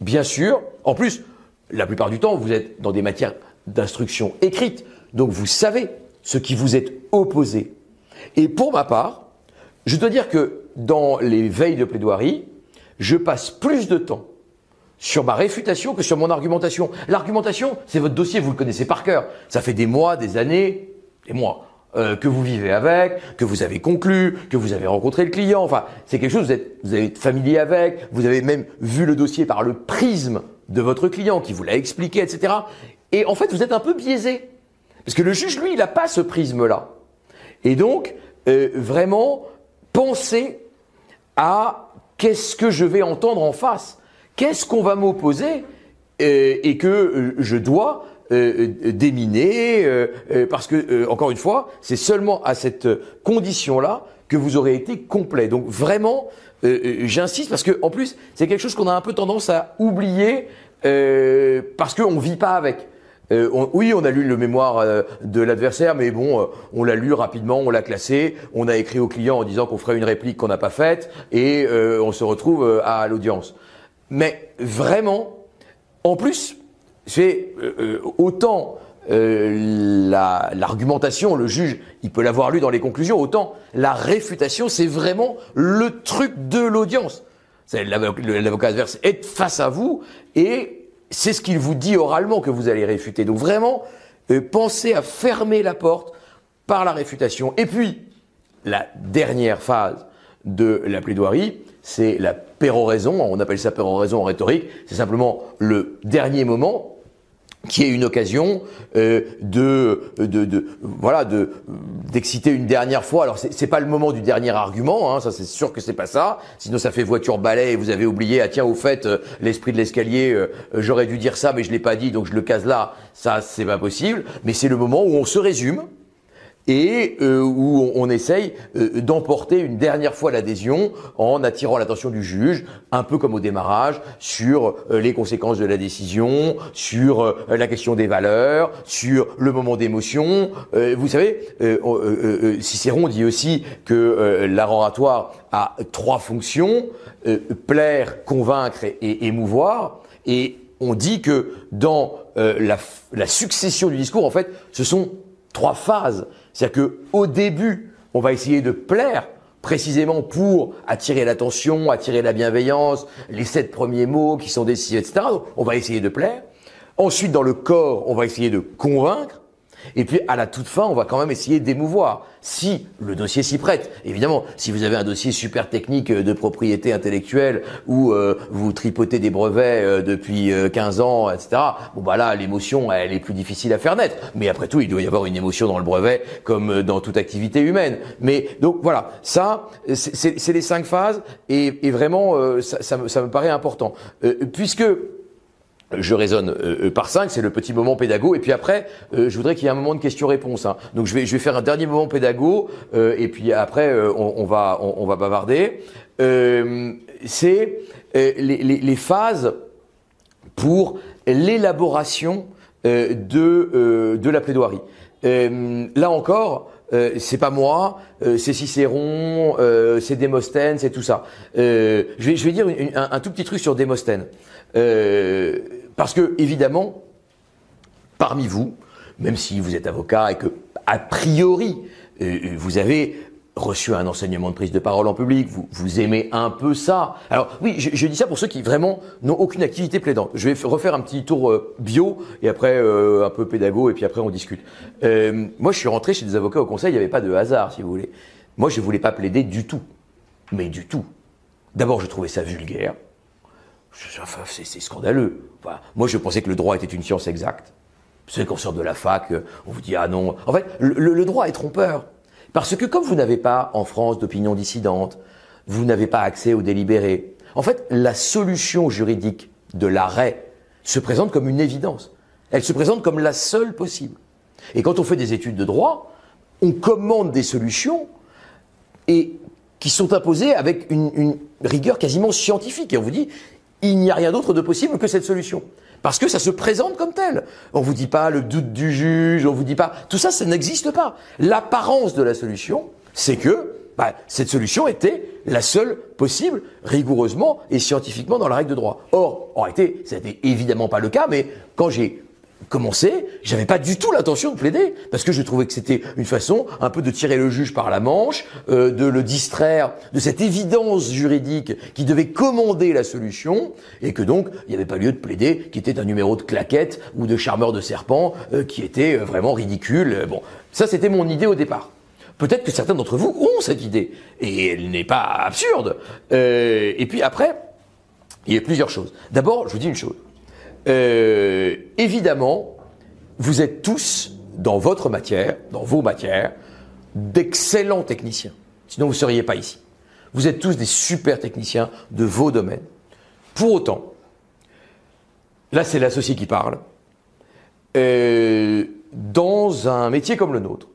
[0.00, 1.22] bien sûr, en plus,
[1.70, 3.34] la plupart du temps, vous êtes dans des matières
[3.66, 5.88] d'instruction écrite, donc vous savez
[6.22, 7.74] ce qui vous est opposé.
[8.36, 9.28] Et pour ma part,
[9.86, 12.44] je dois dire que dans les veilles de plaidoirie,
[12.98, 14.26] je passe plus de temps
[14.98, 16.90] sur ma réfutation que sur mon argumentation.
[17.08, 19.26] L'argumentation, c'est votre dossier, vous le connaissez par cœur.
[19.48, 20.90] Ça fait des mois, des années,
[21.26, 25.24] des mois euh, que vous vivez avec, que vous avez conclu, que vous avez rencontré
[25.24, 25.62] le client.
[25.62, 29.16] Enfin, c'est quelque chose, vous êtes, vous êtes familier avec, vous avez même vu le
[29.16, 32.52] dossier par le prisme de votre client qui vous l'a expliqué, etc.
[33.12, 34.50] Et en fait, vous êtes un peu biaisé.
[35.04, 36.90] Parce que le juge, lui, il n'a pas ce prisme-là.
[37.64, 38.14] Et donc,
[38.48, 39.46] euh, vraiment,
[39.92, 40.60] pensez
[41.36, 43.98] à qu'est-ce que je vais entendre en face
[44.38, 45.64] Qu'est-ce qu'on va m'opposer
[46.22, 49.88] euh, et que euh, je dois déminer
[50.50, 52.86] parce que encore une fois, c'est seulement à cette
[53.24, 55.48] condition-là que vous aurez été complet.
[55.48, 56.28] Donc vraiment,
[56.62, 60.48] j'insiste parce que en plus, c'est quelque chose qu'on a un peu tendance à oublier
[60.84, 62.86] euh, parce qu'on vit pas avec.
[63.30, 66.94] Euh, oui, on a lu le mémoire euh, de l'adversaire, mais bon, euh, on l'a
[66.94, 70.04] lu rapidement, on l'a classé, on a écrit au client en disant qu'on ferait une
[70.04, 73.54] réplique qu'on n'a pas faite, et on se retrouve à l'audience.
[74.10, 75.38] Mais vraiment,
[76.04, 76.56] en plus,
[77.06, 77.54] c'est
[78.18, 84.86] autant l'argumentation, le juge, il peut l'avoir lu dans les conclusions, autant la réfutation, c'est
[84.86, 87.22] vraiment le truc de l'audience.
[87.72, 90.02] L'avocat adverse est face à vous
[90.34, 93.24] et c'est ce qu'il vous dit oralement que vous allez réfuter.
[93.24, 93.82] Donc vraiment,
[94.30, 96.12] euh, pensez à fermer la porte
[96.66, 97.54] par la réfutation.
[97.56, 98.02] Et puis,
[98.64, 100.06] la dernière phase
[100.44, 103.20] de la plaidoirie, c'est la péroraison.
[103.20, 104.64] On appelle ça péroraison en rhétorique.
[104.86, 106.98] C'est simplement le dernier moment
[107.68, 108.62] qui est une occasion
[108.96, 111.50] euh, de, de, de, voilà de
[112.12, 113.24] d'exciter une dernière fois.
[113.24, 115.92] Alors c'est, c'est pas le moment du dernier argument, hein, ça c'est sûr que c'est
[115.92, 116.38] pas ça.
[116.58, 118.40] Sinon ça fait voiture balai et vous avez oublié.
[118.40, 121.70] Ah tiens au fait euh, l'esprit de l'escalier, euh, j'aurais dû dire ça mais je
[121.70, 122.94] l'ai pas dit donc je le case là.
[123.12, 124.24] Ça c'est pas possible.
[124.44, 125.82] Mais c'est le moment où on se résume
[126.68, 132.22] et euh, où on, essaye euh, d'emporter une dernière fois l'adhésion en attirant l'attention du
[132.22, 137.66] juge, un peu comme au démarrage, sur euh, les conséquences de la décision, sur la
[137.66, 140.50] question des valeurs, sur le moment d'émotion.
[140.72, 141.40] vous savez,
[142.60, 146.86] Cicéron dit aussi que l'art oratoire a trois fonctions
[147.66, 150.00] plaire, convaincre et, émouvoir.
[150.26, 152.76] Et on dit que dans la,
[153.12, 155.10] la succession du discours, en fait, ce sont
[155.52, 156.26] trois phases.
[156.58, 159.28] C'est-à-dire que au début, on va essayer de plaire
[159.62, 165.20] précisément pour attirer l'attention, attirer la bienveillance, les sept premiers mots qui sont décidés, etc.
[165.56, 166.42] On va essayer de plaire.
[166.96, 169.37] Ensuite, dans le corps, on va essayer de convaincre.
[169.96, 173.42] Et puis à la toute fin, on va quand même essayer d'émouvoir, si le dossier
[173.42, 173.90] s'y prête.
[174.04, 178.72] Évidemment, si vous avez un dossier super technique euh, de propriété intellectuelle où euh, vous
[178.72, 181.62] tripotez des brevets euh, depuis 15 ans, etc.
[181.94, 184.16] Bon bah là, l'émotion, elle est plus difficile à faire naître.
[184.34, 187.16] Mais après tout, il doit y avoir une émotion dans le brevet, comme dans toute
[187.16, 187.98] activité humaine.
[188.20, 193.22] Mais donc voilà, ça, c'est les cinq phases, et, et vraiment, ça, ça, me, ça,
[193.22, 193.94] me, paraît important,
[194.52, 194.84] puisque
[195.96, 198.34] je raisonne euh, euh, par cinq, c'est le petit moment pédago.
[198.34, 200.66] Et puis après, euh, je voudrais qu'il y ait un moment de question-réponse.
[200.66, 200.76] Hein.
[200.94, 202.68] Donc je vais, je vais faire un dernier moment pédago.
[202.94, 205.80] et puis après, on, va, on, va bavarder.
[206.18, 207.78] c'est
[208.14, 209.54] les, les, les, phases
[210.56, 212.46] pour l'élaboration
[212.84, 214.80] de, de la plaidoirie.
[215.22, 221.24] là encore, euh, c'est pas moi, c'est Cicéron, euh, c'est Démosthène, c'est tout ça.
[221.58, 224.26] Euh, je, vais, je vais dire un, un, tout petit truc sur Démosthène.
[225.98, 227.02] Parce que, évidemment,
[228.18, 228.76] parmi vous,
[229.18, 230.46] même si vous êtes avocat et que,
[230.86, 231.76] a priori,
[232.22, 233.20] euh, euh, vous avez
[233.56, 237.16] reçu un enseignement de prise de parole en public, vous, aimez un peu ça.
[237.30, 240.30] Alors oui, je, dis ça pour ceux qui vraiment n'ont aucune activité plaidante.
[240.34, 244.04] Je vais refaire un petit tour euh, bio et après un peu pédago et puis
[244.04, 244.60] après on discute.
[245.02, 247.72] moi, je suis rentré chez des avocats au conseil, il n'y avait pas de hasard,
[247.72, 248.12] si vous voulez.
[248.56, 249.82] Moi, je ne voulais pas plaider du tout,
[250.52, 251.04] mais du tout.
[251.74, 252.94] D'abord, je trouvais ça vulgaire.
[253.92, 255.50] C'est scandaleux.
[255.96, 257.72] moi, je pensais que le droit était une science exacte.
[258.28, 260.36] Savez, qu'on sort de la fac, euh, on vous dit ah non.
[260.46, 262.04] En fait, le, droit est trompeur.
[262.52, 265.18] Parce que comme vous n'avez pas en France d'opinion dissidente,
[265.66, 267.36] vous n'avez pas accès au délibéré.
[267.54, 270.50] En fait, la solution juridique de l'arrêt
[270.82, 272.12] se présente comme une évidence.
[272.50, 274.18] Elle se présente comme la seule possible.
[274.74, 276.14] Et quand on fait des études de droit,
[276.62, 278.08] on commande des solutions
[279.06, 279.38] et
[279.80, 282.92] qui sont imposées avec une, une rigueur quasiment scientifique.
[282.92, 283.28] Et on vous dit,
[283.82, 285.62] il n'y a rien d'autre de possible que cette solution.
[286.02, 287.44] Parce que ça se présente comme tel.
[287.72, 290.44] On vous dit pas le doute du juge, on vous dit pas, tout ça, ça
[290.44, 291.16] n'existe pas.
[291.38, 297.80] L'apparence de la solution, c'est que bah, cette solution était la seule possible, rigoureusement et
[297.80, 299.02] scientifiquement dans la règle de droit.
[299.10, 302.22] Or, en réalité, ça n'était évidemment pas le cas, mais quand j'ai
[302.68, 306.24] commencé, j'avais pas du tout l'intention de plaider parce que je trouvais que c'était une
[306.24, 310.20] façon un peu de tirer le juge par la manche, euh, de le distraire de
[310.20, 314.98] cette évidence juridique qui devait commander la solution et que donc il n'y avait pas
[314.98, 318.64] lieu de plaider qui était un numéro de claquette ou de charmeur de serpent euh,
[318.64, 320.26] qui était euh, vraiment ridicule.
[320.28, 320.42] Bon,
[320.72, 321.90] ça c'était mon idée au départ.
[322.36, 325.96] Peut-être que certains d'entre vous ont cette idée et elle n'est pas absurde.
[326.30, 327.56] et puis après,
[328.46, 329.12] il y a plusieurs choses.
[329.32, 330.14] D'abord, je vous dis une chose.
[330.88, 332.76] Euh, évidemment,
[333.38, 336.52] vous êtes tous, dans votre matière, dans vos matières,
[337.14, 338.52] d'excellents techniciens.
[338.88, 339.80] Sinon, vous ne seriez pas ici.
[340.34, 342.82] Vous êtes tous des super techniciens de vos domaines.
[343.54, 344.12] Pour autant,
[345.72, 346.78] là, c'est l'associé qui parle.
[347.96, 350.88] Euh, dans un métier comme le nôtre,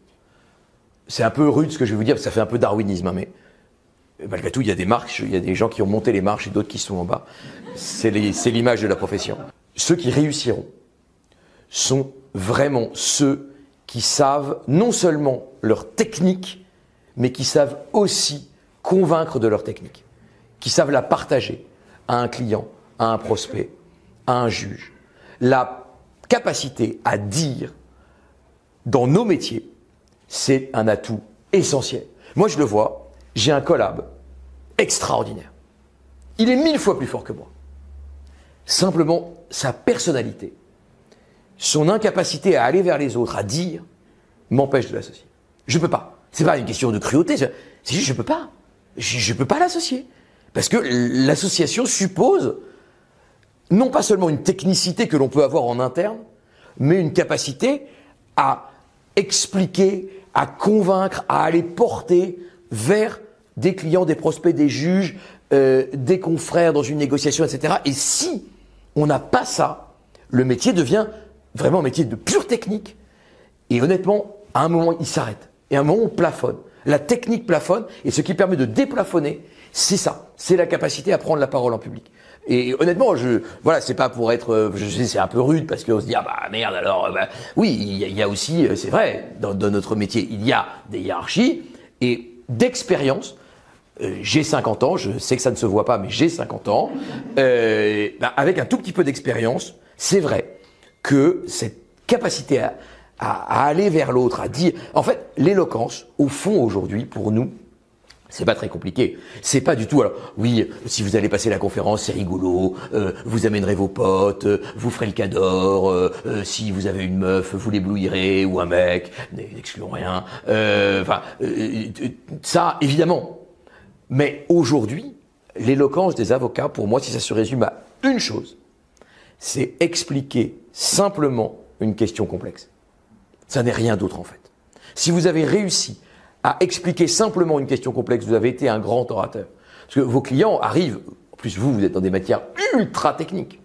[1.07, 2.45] c'est un peu rude ce que je vais vous dire, parce que ça fait un
[2.45, 3.29] peu darwinisme, hein, mais
[4.29, 6.11] malgré tout, il y a des marches, il y a des gens qui ont monté
[6.11, 7.25] les marches et d'autres qui sont en bas.
[7.75, 9.37] C'est l'image de la profession
[9.75, 10.65] ceux qui réussiront
[11.69, 13.53] sont vraiment ceux
[13.87, 16.65] qui savent non seulement leur technique,
[17.17, 18.49] mais qui savent aussi
[18.81, 20.03] convaincre de leur technique,
[20.59, 21.65] qui savent la partager
[22.07, 22.67] à un client,
[22.99, 23.69] à un prospect,
[24.27, 24.93] à un juge.
[25.41, 25.85] La
[26.29, 27.73] capacité à dire
[28.85, 29.69] dans nos métiers,
[30.27, 32.05] c'est un atout essentiel.
[32.35, 34.05] Moi, je le vois, j'ai un collab
[34.77, 35.51] extraordinaire.
[36.37, 37.47] Il est mille fois plus fort que moi.
[38.65, 40.53] Simplement, sa personnalité,
[41.57, 43.83] son incapacité à aller vers les autres, à dire,
[44.49, 45.25] m'empêche de l'associer.
[45.67, 46.17] Je ne peux pas.
[46.31, 47.37] C'est pas une question de cruauté.
[47.37, 47.51] C'est
[47.95, 48.49] juste, je peux pas.
[48.97, 50.07] Je, ne peux pas l'associer.
[50.53, 52.57] Parce que l'association suppose
[53.71, 56.17] non pas seulement une technicité que l'on peut avoir en interne,
[56.77, 57.83] mais une capacité
[58.35, 58.71] à
[59.15, 62.39] expliquer, à convaincre, à aller porter
[62.71, 63.19] vers
[63.57, 65.17] des clients, des prospects, des juges,
[65.53, 67.75] euh, des confrères dans une négociation, etc.
[67.85, 68.45] Et si
[68.95, 69.93] on n'a pas ça,
[70.29, 71.07] le métier devient
[71.55, 72.95] vraiment un métier de pure technique.
[73.69, 75.49] Et honnêtement, à un moment, il s'arrête.
[75.71, 76.57] Et à un moment, on plafonne.
[76.85, 80.31] La technique plafonne, et ce qui permet de déplafonner, c'est ça.
[80.35, 82.11] C'est la capacité à prendre la parole en public.
[82.47, 85.65] Et honnêtement, je, voilà, c'est pas pour être, euh, je sais, c'est un peu rude
[85.65, 88.67] parce qu'on se dit ah bah merde alors, euh, bah, oui, il y, a, aussi,
[88.67, 91.63] euh, c'est vrai, dans, notre métier, il y a des hiérarchies
[92.01, 93.35] et d'expérience.
[94.03, 96.67] Euh, j'ai 50 ans, je sais que ça ne se voit pas, mais j'ai 50
[96.67, 96.91] ans.
[97.37, 100.57] Euh, bah, avec un tout petit peu d'expérience, c'est vrai
[101.01, 102.73] que cette capacité à,
[103.19, 104.73] à, aller vers l'autre, à dire.
[104.93, 107.51] En fait, l'éloquence, au fond, aujourd'hui, pour nous,
[108.33, 109.19] c'est pas très compliqué.
[109.43, 110.01] C'est pas du tout.
[110.01, 112.75] Alors oui, si vous allez passer la conférence, c'est rigolo.
[112.95, 115.91] Euh, vous amènerez vos potes, euh, vous ferez le cador.
[115.91, 116.11] Euh,
[116.43, 119.11] si vous avez une meuf, vous l'éblouirez ou un mec.
[119.33, 120.23] N'excluons rien.
[120.47, 121.21] Enfin,
[122.41, 123.42] ça évidemment.
[124.13, 125.15] Mais aujourd'hui,
[125.55, 128.57] l'éloquence des avocats, pour moi, si ça se résume à une chose,
[129.39, 132.69] c'est expliquer simplement une question complexe.
[133.47, 134.39] Ça n'est rien d'autre en fait.
[134.93, 135.99] Si vous avez réussi
[136.43, 139.47] à expliquer simplement une question complexe, vous avez été un grand orateur.
[139.87, 140.99] Parce que vos clients arrivent,
[141.31, 142.43] en plus vous, vous êtes dans des matières
[142.75, 143.59] ultra techniques.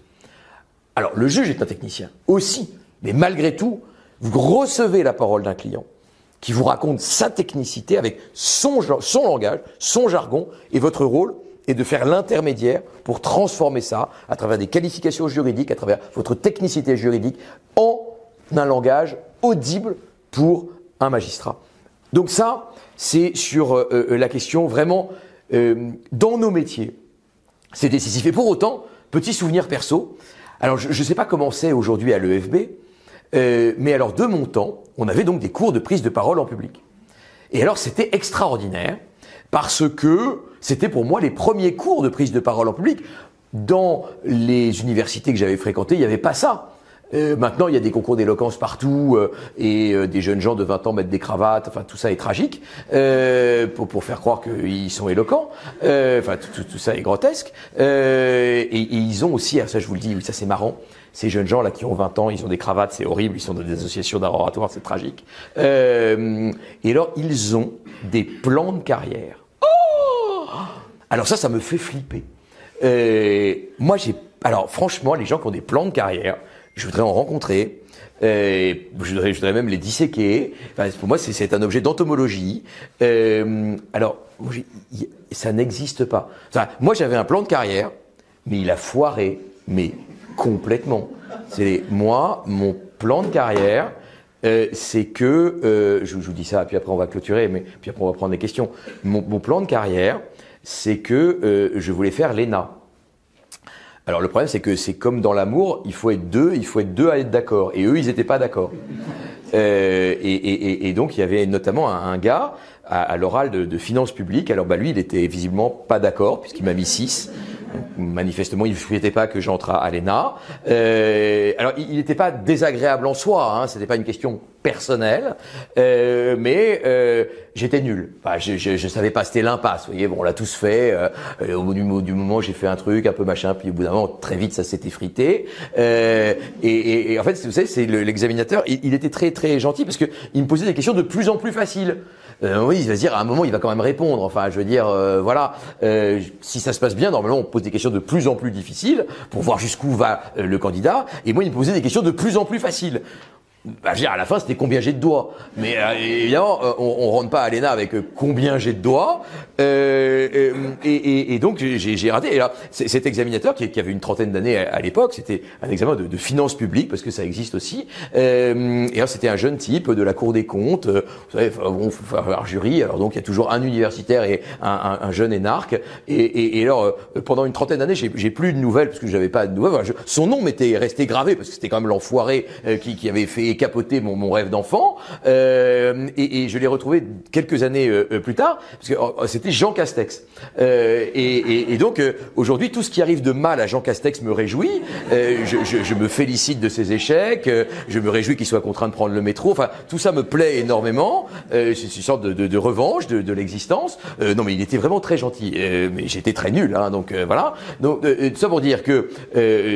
[0.96, 3.82] Alors le juge est un technicien aussi, mais malgré tout,
[4.22, 5.84] vous recevez la parole d'un client
[6.40, 11.34] qui vous raconte sa technicité avec son, son langage, son jargon, et votre rôle
[11.66, 16.34] est de faire l'intermédiaire pour transformer ça à travers des qualifications juridiques, à travers votre
[16.34, 17.36] technicité juridique,
[17.76, 18.00] en
[18.56, 19.96] un langage audible
[20.30, 20.68] pour
[21.00, 21.60] un magistrat.
[22.12, 25.10] Donc ça, c'est sur euh, euh, la question vraiment
[25.52, 26.96] euh, dans nos métiers.
[27.72, 28.24] C'est décisif.
[28.26, 30.16] Et pour autant, petit souvenir perso.
[30.60, 32.56] Alors je ne sais pas comment c'est aujourd'hui à l'EFB,
[33.32, 36.44] mais alors de mon temps, on avait donc des cours de prise de parole en
[36.44, 36.82] public.
[37.52, 38.98] Et alors c'était extraordinaire
[39.50, 43.00] parce que c'était pour moi les premiers cours de prise de parole en public.
[43.54, 46.74] Dans les universités que j'avais fréquentées, il n'y avait pas ça.
[47.14, 50.54] Euh, maintenant, il y a des concours d'éloquence partout euh, et euh, des jeunes gens
[50.54, 51.68] de 20 ans mettent des cravates.
[51.68, 52.62] Enfin, tout ça est tragique
[53.74, 55.50] pour, pour, faire croire qu'ils sont éloquents.
[55.82, 57.52] enfin, tout, tout, ça est grotesque.
[57.78, 60.76] Et, et, ils ont aussi, ça je vous le dis, ça c'est marrant.
[61.18, 63.38] Ces jeunes gens là qui ont 20 ans, ils ont des cravates, c'est horrible.
[63.38, 65.24] Ils sont dans des associations d'art oratoire, c'est tragique.
[65.56, 66.52] et
[66.84, 67.72] alors, ils ont
[68.04, 69.44] des plans de carrière.
[69.62, 70.46] Oh
[71.10, 72.22] alors ça, ça me fait flipper.
[73.80, 76.36] moi, j'ai alors franchement, les gens qui ont des plans de carrière,
[76.76, 77.82] je voudrais en rencontrer.
[78.22, 80.54] Euh, je, voudrais, je, voudrais, même les disséquer.
[80.72, 82.62] Enfin, pour moi, c'est un objet d'entomologie.
[83.02, 84.18] Euh, alors,
[85.32, 86.30] ça n'existe pas.
[86.50, 87.90] Enfin, moi, j'avais un plan de carrière,
[88.46, 89.92] mais il a foiré, mais
[90.38, 91.10] complètement.
[91.48, 93.92] C'est moi, mon plan de carrière,
[94.46, 97.90] euh, c'est que, euh, je, vous dis ça, puis après on va clôturer, mais puis
[97.90, 98.70] après on va prendre des questions.
[99.04, 100.20] Mon, plan de carrière,
[100.62, 102.70] c'est que euh, je voulais faire l'ENA.
[104.06, 106.80] Alors le problème, c'est que c'est comme dans l'amour, il faut être deux, il faut
[106.80, 107.72] être deux à être d'accord.
[107.74, 108.70] Et eux, ils n'étaient pas d'accord.
[109.54, 113.64] Euh, et, et, et, donc il y avait notamment un, gars à, à l'oral de,
[113.64, 114.50] de, finances publiques.
[114.50, 117.30] Alors bah lui, il était visiblement pas d'accord puisqu'il m'a mis six
[117.96, 120.34] manifestement, il ne souhaitait pas que j'entre à l'ENA.
[120.68, 125.36] Euh, alors, il n'était pas désagréable en soi, hein, c'était pas une question personnelle,
[125.78, 128.12] euh, mais euh, j'étais nul.
[128.38, 129.86] Je, je, savais pas, c'était l'impasse.
[129.86, 130.92] Vous voyez, bon, on l'a tous fait.
[130.92, 133.72] Euh, au bout du, du moment, j'ai fait un truc un peu machin, puis au
[133.72, 135.46] bout d'un moment, très vite, ça s'est effrité.
[135.78, 138.62] Euh, et, et, et, en fait, vous savez, c'est l'examinateur.
[138.66, 141.28] il, il, était très très gentil parce que il me posait des questions de plus
[141.28, 141.98] en plus faciles.
[142.42, 144.22] Euh, oui, il va dire à un moment, il va quand même répondre.
[144.22, 147.62] Enfin, je veux dire, euh, voilà, euh, si ça se passe bien, normalement, on pose
[147.62, 151.06] des questions de plus en plus difficiles pour voir jusqu'où va le candidat.
[151.26, 153.02] Et moi, il me posait des questions de plus en plus faciles.
[153.64, 155.34] Bah, je veux dire, à la fin, c'était combien j'ai de doigts.
[155.56, 158.80] Mais euh, évidemment, euh, on, on rentre pas à l'ENA avec euh, combien j'ai de
[158.80, 159.22] doigts.
[159.58, 160.52] et,
[160.84, 162.34] et, et, donc, j'ai raté.
[162.34, 165.96] Et là, cet examinateur, qui, qui, avait une trentaine d'années à, l'époque, c'était un examen
[165.96, 167.88] de, de, finances publiques, parce que ça existe aussi.
[168.14, 170.86] et alors, c'était un jeune type de la Cour des comptes.
[170.86, 172.82] vous savez, bon, faut faire jury.
[172.84, 174.70] Alors, donc, il y a toujours un universitaire et un,
[175.02, 175.80] un, un jeune énarque.
[176.06, 179.48] Et, et, alors, pendant une trentaine d'années, j'ai plus de nouvelles, parce que j'avais pas
[179.48, 179.94] de nouvelles.
[180.06, 182.46] son nom m'était resté gravé, parce que c'était quand même l'enfoiré
[182.80, 184.96] qui, qui avait fait capoté mon, mon rêve d'enfant.
[185.26, 189.26] Euh, et, et, je l'ai retrouvé quelques années euh, euh plus tard, parce que oh,
[189.26, 190.22] c'était Jean Castex.
[190.60, 194.22] Euh, et, et, donc euh, aujourd'hui, tout ce qui arrive de mal à Jean Castex
[194.22, 194.82] me réjouit.
[195.10, 197.48] Je, je, je, me félicite de ses échecs.
[197.88, 199.50] je me réjouis qu'il soit contraint de prendre le métro.
[199.50, 201.26] Enfin, tout ça me plaît énormément.
[201.50, 203.98] c'est une sorte de, de, de revanche de, de l'existence.
[204.20, 205.52] non, mais il était vraiment très gentil.
[205.54, 207.54] mais j'étais très nul, hein, donc voilà.
[207.80, 209.08] Donc tout ça pour dire que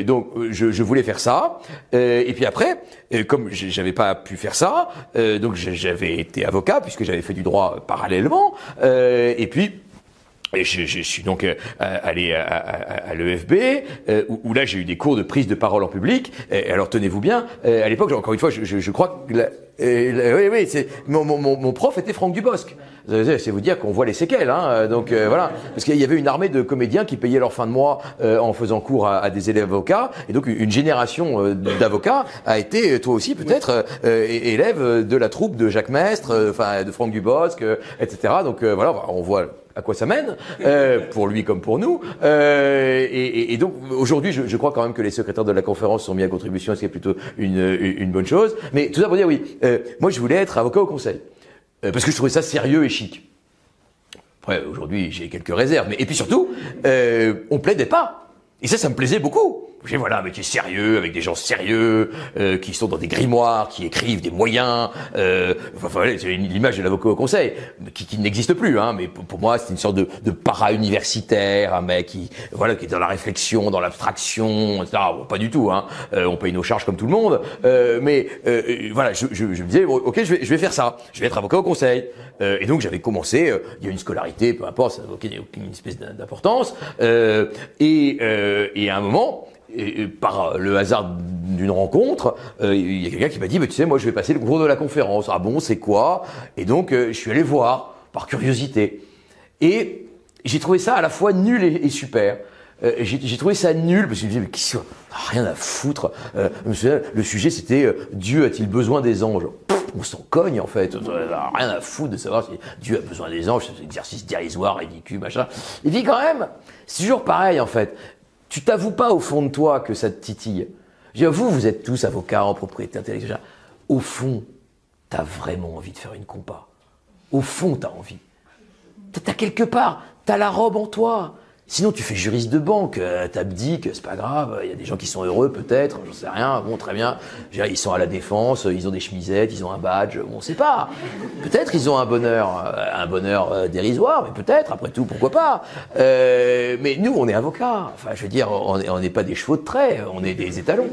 [0.02, 1.60] donc je, je, voulais faire ça.
[1.92, 2.78] et puis après,
[3.26, 7.42] comme j'avais pas pu faire ça, euh, donc j'avais été avocat puisque j'avais fait du
[7.42, 9.80] droit parallèlement, euh, et puis
[10.54, 13.52] et je, je, suis donc euh, allé à, à, à l'EFB,
[14.08, 16.32] euh, où, où, là j'ai eu des cours de prise de parole en public.
[16.50, 19.34] Et, alors tenez-vous bien, euh, à l'époque, encore une fois, je, je crois que
[19.78, 22.76] oui, oui, c'est mon, mon, mon prof était Franck Dubosc.
[23.08, 24.86] C'est vous dire qu'on voit les séquelles, hein.
[24.86, 27.66] Donc euh, voilà, parce qu'il y avait une armée de comédiens qui payaient leur fin
[27.66, 31.54] de mois euh, en faisant cours à, des élèves avocats, et donc une génération euh,
[31.54, 36.92] d'avocats a été, toi aussi peut-être, élève de la troupe de Jacques Mestre, enfin de
[36.92, 37.64] Franck Dubosc,
[38.00, 38.34] etc.
[38.44, 40.36] Donc voilà, on voit à quoi ça mène,
[41.10, 42.00] pour lui comme pour nous.
[42.22, 46.14] Euh, et, donc aujourd'hui, je, crois quand même que les secrétaires de la conférence sont
[46.14, 48.56] mis à contribution, ce qui est plutôt une, bonne chose.
[48.72, 49.58] Mais tout ça pour dire oui,
[50.00, 51.20] moi je voulais être avocat au conseil.
[51.84, 53.28] Euh, parce que je trouvais ça sérieux et chic.
[54.40, 55.88] Après, aujourd'hui, j'ai quelques réserves.
[55.88, 56.50] Mais, et puis surtout,
[56.86, 58.30] euh, on plaidait pas.
[58.60, 59.68] Et ça, ça me plaisait beaucoup.
[59.84, 63.68] J'ai voilà un métier sérieux avec des gens sérieux euh, qui sont dans des grimoires,
[63.68, 64.90] qui écrivent des moyens.
[65.16, 67.54] Euh, enfin, l'image de l'avocat au conseil
[67.92, 68.78] qui, qui n'existe plus.
[68.78, 72.84] Hein, mais pour, moi, c'est une sorte de, de para-universitaire, un mec qui voilà qui
[72.84, 75.02] est dans la réflexion, dans l'abstraction, etc.
[75.16, 75.70] Bon, pas du tout.
[75.70, 75.86] Hein.
[76.12, 77.40] Euh, on paye nos charges comme tout le monde.
[77.64, 80.72] Euh, mais euh, voilà, je, je, je, me disais ok, je vais, je vais faire
[80.72, 80.96] ça.
[81.12, 82.04] Je vais être avocat au conseil.
[82.40, 83.52] et donc j'avais commencé.
[83.80, 86.74] il y a une scolarité, peu importe, ça n'a aucune, aucune espèce d'importance.
[87.00, 88.18] et,
[88.74, 93.28] et à un moment et, par le hasard d'une rencontre, euh, il y a quelqu'un
[93.28, 95.26] qui m'a dit, tu sais, moi je vais passer le cours de la conférence.
[95.30, 96.24] Ah bon, c'est quoi?
[96.56, 99.02] Et donc euh, je suis allé voir par curiosité.
[99.60, 100.06] Et
[100.44, 102.38] j'ai trouvé ça à la fois nul et, super.
[102.82, 104.76] Euh, j'ai trouvé ça nul parce que me disais, mais qui
[105.30, 106.12] rien à foutre.
[106.34, 109.46] le sujet c'était Dieu a-t-il besoin des anges?
[109.96, 110.96] On s'en cogne en fait,
[111.54, 114.76] rien à foutre de savoir si Dieu a besoin des anges, c'est un exercice dérisoire,
[114.76, 115.46] ridicule, machin.
[115.84, 116.48] Il dit quand même,
[116.86, 117.94] c'est toujours pareil en fait
[118.52, 120.68] tu t'avoues pas au fond de toi que ça te titille.
[121.14, 123.40] Vous, vous êtes tous avocats en propriété intellectuelle.
[123.88, 124.44] Au fond,
[125.08, 126.66] tu as vraiment envie de faire une compa.
[127.30, 128.18] Au fond, tu as envie.
[129.10, 131.36] Tu as quelque part, tu as la robe en toi.
[131.72, 134.60] Sinon, tu fais juriste de banque, euh, t'abdiques, c'est pas grave.
[134.62, 136.60] Il y a des gens qui sont heureux, peut-être, j'en sais rien.
[136.60, 137.16] Bon, très bien.
[137.54, 140.18] Ils sont à la défense, ils ont des chemisettes, ils ont un badge.
[140.34, 140.90] On sait pas.
[141.42, 144.70] Peut-être ils ont un bonheur, euh, un bonheur euh, dérisoire, mais peut-être.
[144.70, 145.62] Après tout, pourquoi pas
[145.96, 147.90] Mais nous, on est avocats.
[147.94, 150.90] Enfin, je veux dire, on n'est pas des chevaux de trait, on est des étalons.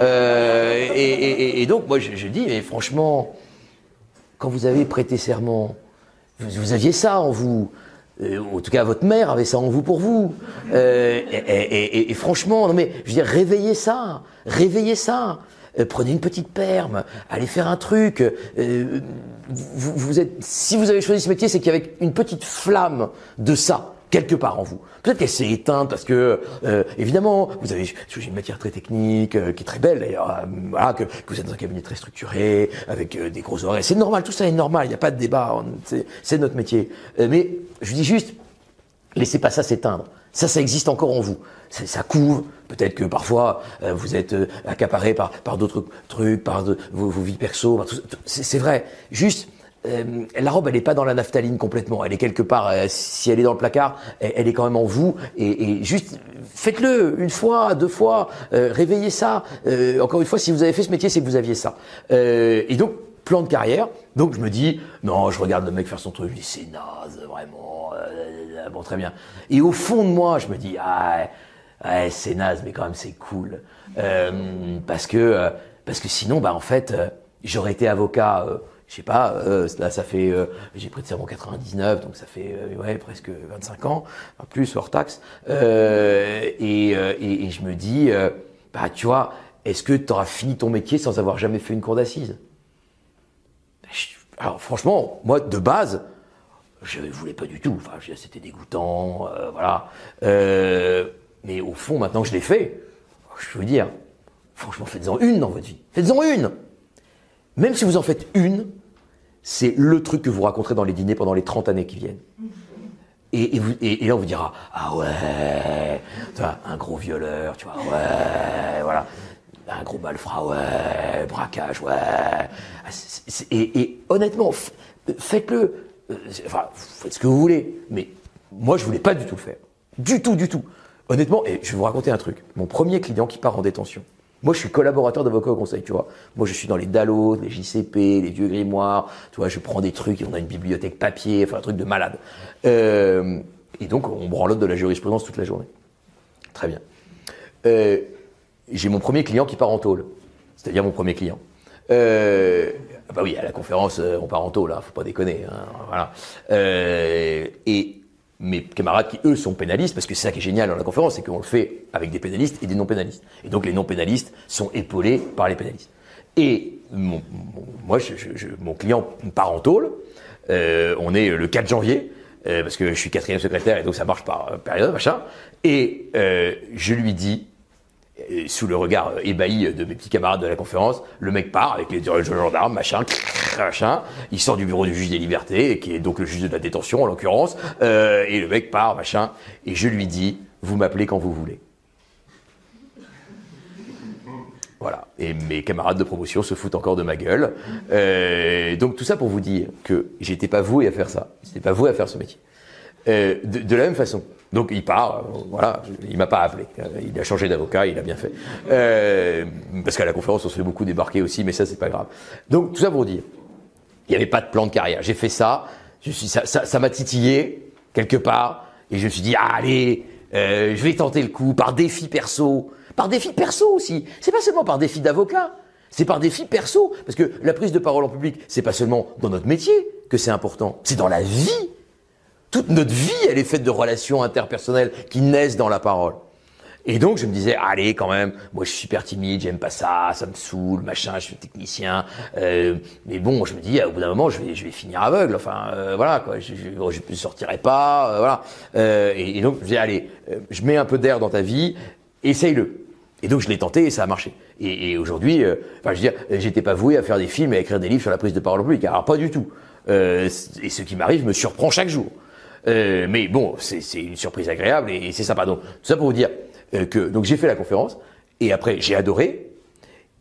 [0.00, 3.36] Et, donc, moi, je, dis, mais franchement,
[4.38, 5.74] quand vous avez prêté serment,
[6.40, 7.70] vous aviez ça en vous.
[8.22, 10.34] Euh, en tout cas, votre mère avait ça en vous pour vous.
[10.72, 15.40] Euh, et, franchement, non mais, je veux réveillez ça, réveillez ça.
[15.78, 18.22] Euh, prenez une petite perme, allez faire un truc.
[19.48, 23.08] vous, êtes, si vous avez choisi ce métier, c'est qu'il y avait une petite flamme
[23.38, 24.78] de ça quelque part en vous.
[25.02, 27.90] Peut-être qu'elle s'est éteinte parce que, euh, évidemment, vous avez
[28.24, 31.46] une matière très technique, euh, qui est très belle d'ailleurs, euh, voilà, que, vous êtes
[31.46, 33.82] dans un cabinet très structuré, avec des gros oreilles.
[33.82, 35.64] C'est normal, tout ça est normal, il n'y a pas de débat,
[36.22, 36.90] c'est notre métier.
[37.18, 37.50] mais
[37.80, 38.34] je dis juste,
[39.16, 40.04] laissez pas ça s'éteindre.
[40.34, 41.38] Ça, ça existe encore en vous.
[41.70, 42.44] Ça, ça couve.
[42.68, 44.34] Peut-être que parfois vous êtes
[44.66, 47.84] accaparé par, par d'autres trucs, par vos, vos, vies perso.
[48.26, 48.84] C'est vrai.
[49.10, 49.48] Juste,
[49.84, 52.04] euh, la robe, elle n'est pas dans la naphtaline complètement.
[52.04, 52.68] Elle est quelque part.
[52.68, 55.16] Euh, si elle est dans le placard, elle, est quand même en vous.
[55.36, 56.20] Et, juste,
[56.54, 58.28] faites-le une fois, deux fois.
[58.52, 59.44] Euh, réveillez ça.
[60.00, 61.76] encore une fois, si vous avez fait ce métier, c'est que vous aviez ça.
[62.10, 62.92] et donc,
[63.24, 63.88] plan de carrière.
[64.16, 66.30] Donc, je me dis, non, je regarde le mec faire son truc.
[66.30, 67.90] Je dis, c'est naze, vraiment.
[68.72, 69.12] bon, très bien.
[69.50, 71.26] Et au fond de moi, je me dis, ah,
[72.10, 73.62] c'est naze, mais quand même, c'est cool.
[74.86, 75.50] parce que,
[75.84, 76.94] parce que sinon, bah, en fait,
[77.42, 78.46] j'aurais été avocat
[78.92, 82.26] je sais pas, euh, là ça fait, euh, j'ai prêté serment en 99, donc ça
[82.26, 84.04] fait euh, ouais, presque 25 ans,
[84.38, 88.10] en plus hors taxe, euh, et, et, et, je me dis,
[88.74, 89.32] bah tu vois,
[89.64, 92.36] est-ce que tu auras fini ton métier sans avoir jamais fait une cour d'assises?
[94.36, 96.02] Alors franchement, moi de base,
[96.82, 99.88] je ne voulais pas du tout, enfin c'était dégoûtant, voilà,
[100.20, 102.78] mais au fond maintenant que je l'ai fait,
[103.38, 103.88] je veux dire,
[104.54, 106.50] franchement faites-en une dans votre vie, faites-en une!
[107.56, 108.66] Même si vous en faites une,
[109.42, 112.18] c'est le truc que vous raconterez dans les dîners pendant les 30 années qui viennent.
[113.34, 113.58] Et,
[114.06, 116.00] là, on vous dira, ah ouais,
[116.66, 119.06] un gros violeur, tu vois, ouais, voilà,
[119.68, 121.94] un gros malfrat, ouais, braquage, ouais.
[123.50, 124.52] Et, honnêtement,
[125.18, 128.08] faites-le, euh, enfin, faites ce que vous voulez, mais
[128.52, 129.56] moi, je voulais pas du tout le faire.
[129.96, 130.64] Du tout, du tout.
[131.08, 132.44] Honnêtement, et je vais vous raconter un truc.
[132.54, 134.02] Mon premier client qui part en détention,
[134.42, 136.08] moi, je suis collaborateur d'avocat au conseil, tu vois.
[136.36, 139.80] Moi, je suis dans les DALO, les JCP, les vieux grimoires, tu vois, je prends
[139.80, 142.18] des trucs, on a une bibliothèque papier, enfin, un truc de malade.
[142.64, 143.38] Euh,
[143.80, 145.66] et donc, on branlote de la jurisprudence toute la journée.
[146.52, 146.80] Très bien.
[147.66, 147.98] Euh,
[148.70, 150.04] j'ai mon premier client qui part en tôle.
[150.56, 151.38] C'est-à-dire mon premier client.
[151.90, 152.72] Euh,
[153.14, 155.44] bah oui, à la conférence, euh, on part en tôle, là, faut pas déconner.
[155.48, 156.12] Hein, voilà.
[156.50, 158.01] Euh, et
[158.42, 160.82] mes camarades qui, eux, sont pénalistes, parce que c'est ça qui est génial dans la
[160.82, 163.22] conférence, c'est qu'on le fait avec des pénalistes et des non-pénalistes.
[163.44, 165.90] Et donc les non-pénalistes sont épaulés par les pénalistes.
[166.36, 167.22] Et mon,
[167.86, 167.98] moi,
[168.60, 169.92] mon client part en tôle.
[170.50, 172.12] Euh, on est le 4 janvier.
[172.46, 175.22] Euh, parce que je suis quatrième secrétaire et donc ça marche par période, machin.
[175.62, 177.46] Et euh, je lui dis,
[178.46, 181.90] sous le regard ébahi de mes petits camarades de la conférence, le mec part avec
[181.90, 183.04] les gendarmes, machin,
[183.58, 184.02] machin.
[184.30, 186.58] Il sort du bureau du juge des libertés, qui est donc le juge de la
[186.58, 189.30] détention en l'occurrence, euh, et le mec part, machin.
[189.66, 191.58] Et je lui dis, vous m'appelez quand vous voulez.
[194.82, 195.06] Voilà.
[195.16, 197.54] Et mes camarades de promotion se foutent encore de ma gueule.
[197.92, 201.28] Euh, donc tout ça pour vous dire que j'étais pas voué à faire ça.
[201.44, 202.38] J'étais pas voué à faire ce métier.
[203.06, 204.24] Euh, de, la même façon.
[204.52, 206.66] Donc il part, euh, voilà, il m'a pas appelé.
[207.02, 208.32] Il a changé d'avocat, il a bien fait.
[208.70, 209.44] Euh,
[209.84, 212.06] parce qu'à la conférence, on se fait beaucoup débarquer aussi, mais ça c'est pas grave.
[212.50, 213.22] Donc tout ça pour dire,
[214.08, 215.02] il n'y avait pas de plan de carrière.
[215.02, 215.66] J'ai fait ça,
[216.02, 220.04] je suis, ça, ça, ça m'a titillé quelque part, et je me suis dit, allez,
[220.34, 222.70] euh, je vais tenter le coup par défi perso.
[222.96, 224.04] Par défi perso aussi.
[224.20, 225.54] C'est pas seulement par défi d'avocat.
[225.90, 226.94] C'est par défi perso.
[227.06, 229.72] Parce que la prise de parole en public, c'est pas seulement dans notre métier
[230.08, 230.78] que c'est important.
[230.84, 231.70] C'est dans la vie.
[232.52, 236.12] Toute notre vie, elle est faite de relations interpersonnelles qui naissent dans la parole.
[236.84, 239.70] Et donc je me disais, allez quand même, moi je suis super timide, j'aime pas
[239.70, 242.04] ça, ça me saoule, machin, je suis technicien.
[242.36, 242.74] Euh,
[243.06, 245.34] mais bon, je me dis, au bout d'un moment, je vais, je vais finir aveugle.
[245.34, 248.42] Enfin, euh, voilà, quoi, je, ne sortirai pas, euh, voilà.
[248.74, 251.30] Euh, et, et, donc je me dis, allez, euh, je mets un peu d'air dans
[251.30, 251.74] ta vie,
[252.22, 252.84] essaye-le.
[253.22, 254.34] Et donc je l'ai tenté et ça a marché.
[254.60, 257.54] Et, et aujourd'hui, euh, enfin je veux dire, j'étais pas voué à faire des films
[257.54, 258.84] et à écrire des livres sur la prise de parole public.
[258.84, 259.48] Alors pas du tout.
[259.88, 262.06] et ce qui m'arrive me surprend chaque jour.
[262.66, 265.46] Mais bon, c'est une surprise agréable et, c'est sympa.
[265.46, 266.30] Donc tout ça pour vous dire,
[266.74, 267.98] euh, que donc j'ai fait la conférence
[268.40, 269.50] et après j'ai adoré.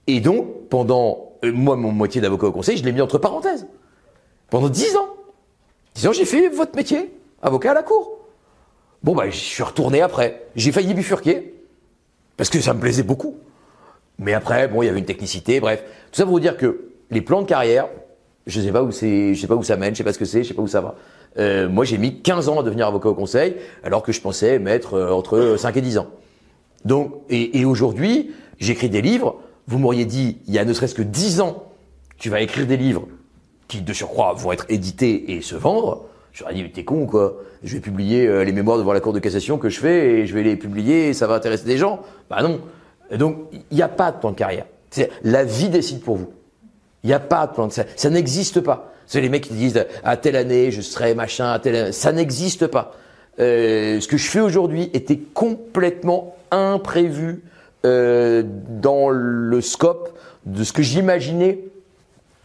[0.07, 3.67] Et donc pendant euh, moi mon moitié d'avocat au conseil je l'ai mis entre parenthèses.
[4.49, 5.15] Pendant dix ans.
[5.95, 8.19] Dix ans j'ai fait votre métier avocat à la cour.
[9.03, 10.47] Bon bah je suis retourné après.
[10.55, 11.53] J'ai failli bifurquer
[12.37, 13.37] parce que ça me plaisait beaucoup.
[14.19, 15.83] Mais après bon il y avait une technicité bref.
[16.11, 17.87] Tout ça pour vous dire que les plans de carrière
[18.45, 20.19] je sais pas où c'est je sais pas où ça mène je sais pas ce
[20.19, 20.95] que c'est je sais pas où ça va
[21.38, 24.59] euh, moi j'ai mis 15 ans à devenir avocat au conseil alors que je pensais
[24.59, 26.07] mettre euh, entre 5 et 10 ans
[26.86, 29.39] donc, et, et aujourd'hui, j'écris des livres.
[29.67, 31.63] Vous m'auriez dit, il y a ne serait-ce que dix ans,
[32.17, 33.07] tu vas écrire des livres
[33.67, 36.05] qui, de surcroît, vont être édités et se vendre.
[36.34, 39.13] J'aurais dit, mais t'es con quoi Je vais publier euh, les mémoires devant la Cour
[39.13, 41.77] de cassation que je fais et je vais les publier et ça va intéresser des
[41.77, 42.01] gens.
[42.29, 42.61] Bah non.
[43.15, 44.65] donc, il n'y a pas de plan de carrière.
[45.23, 46.32] La vie décide pour vous.
[47.03, 47.71] Il n'y a pas de plan de...
[47.71, 48.93] Ça, ça n'existe pas.
[49.12, 51.91] C'est les mecs qui disent, à telle année, je serai machin, à telle année.
[51.91, 52.95] Ça n'existe pas.
[53.39, 57.43] Euh, ce que je fais aujourd'hui était complètement imprévu
[57.86, 61.59] euh, dans le scope de ce que j'imaginais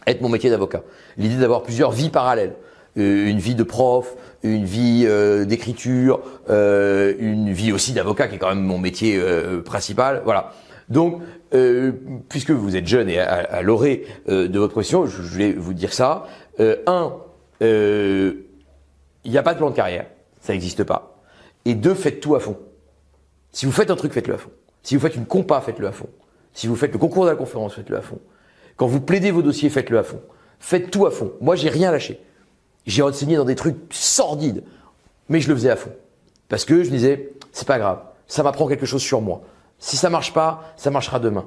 [0.07, 0.83] être mon métier d'avocat.
[1.17, 2.55] L'idée d'avoir plusieurs vies parallèles.
[2.97, 8.35] Euh, une vie de prof, une vie euh, d'écriture, euh, une vie aussi d'avocat qui
[8.35, 10.21] est quand même mon métier euh, principal.
[10.25, 10.51] Voilà.
[10.89, 11.21] Donc,
[12.29, 15.73] puisque vous êtes jeune et à, à l'orée de votre profession, je, je voulais vous
[15.73, 16.25] dire ça.
[16.59, 17.13] Un,
[17.61, 20.07] il n'y a pas de plan de carrière,
[20.41, 21.19] ça n'existe pas.
[21.65, 22.57] Et deux, faites tout à fond.
[23.51, 24.51] Si vous faites un truc, faites-le à fond.
[24.83, 26.09] Si vous faites une compa, faites-le à fond.
[26.53, 28.19] Si vous faites le concours de la conférence, faites-le à fond.
[28.77, 30.21] Quand vous plaidez vos dossiers, faites-le à fond.
[30.59, 31.33] Faites tout à fond.
[31.41, 32.19] Moi, j'ai rien lâché.
[32.85, 34.63] J'ai enseigné dans des trucs sordides,
[35.27, 35.91] mais je le faisais à fond.
[36.47, 39.41] Parce que je me disais, c'est pas grave, ça m'apprend quelque chose sur moi.
[39.79, 41.45] Si ça marche pas, ça marchera demain.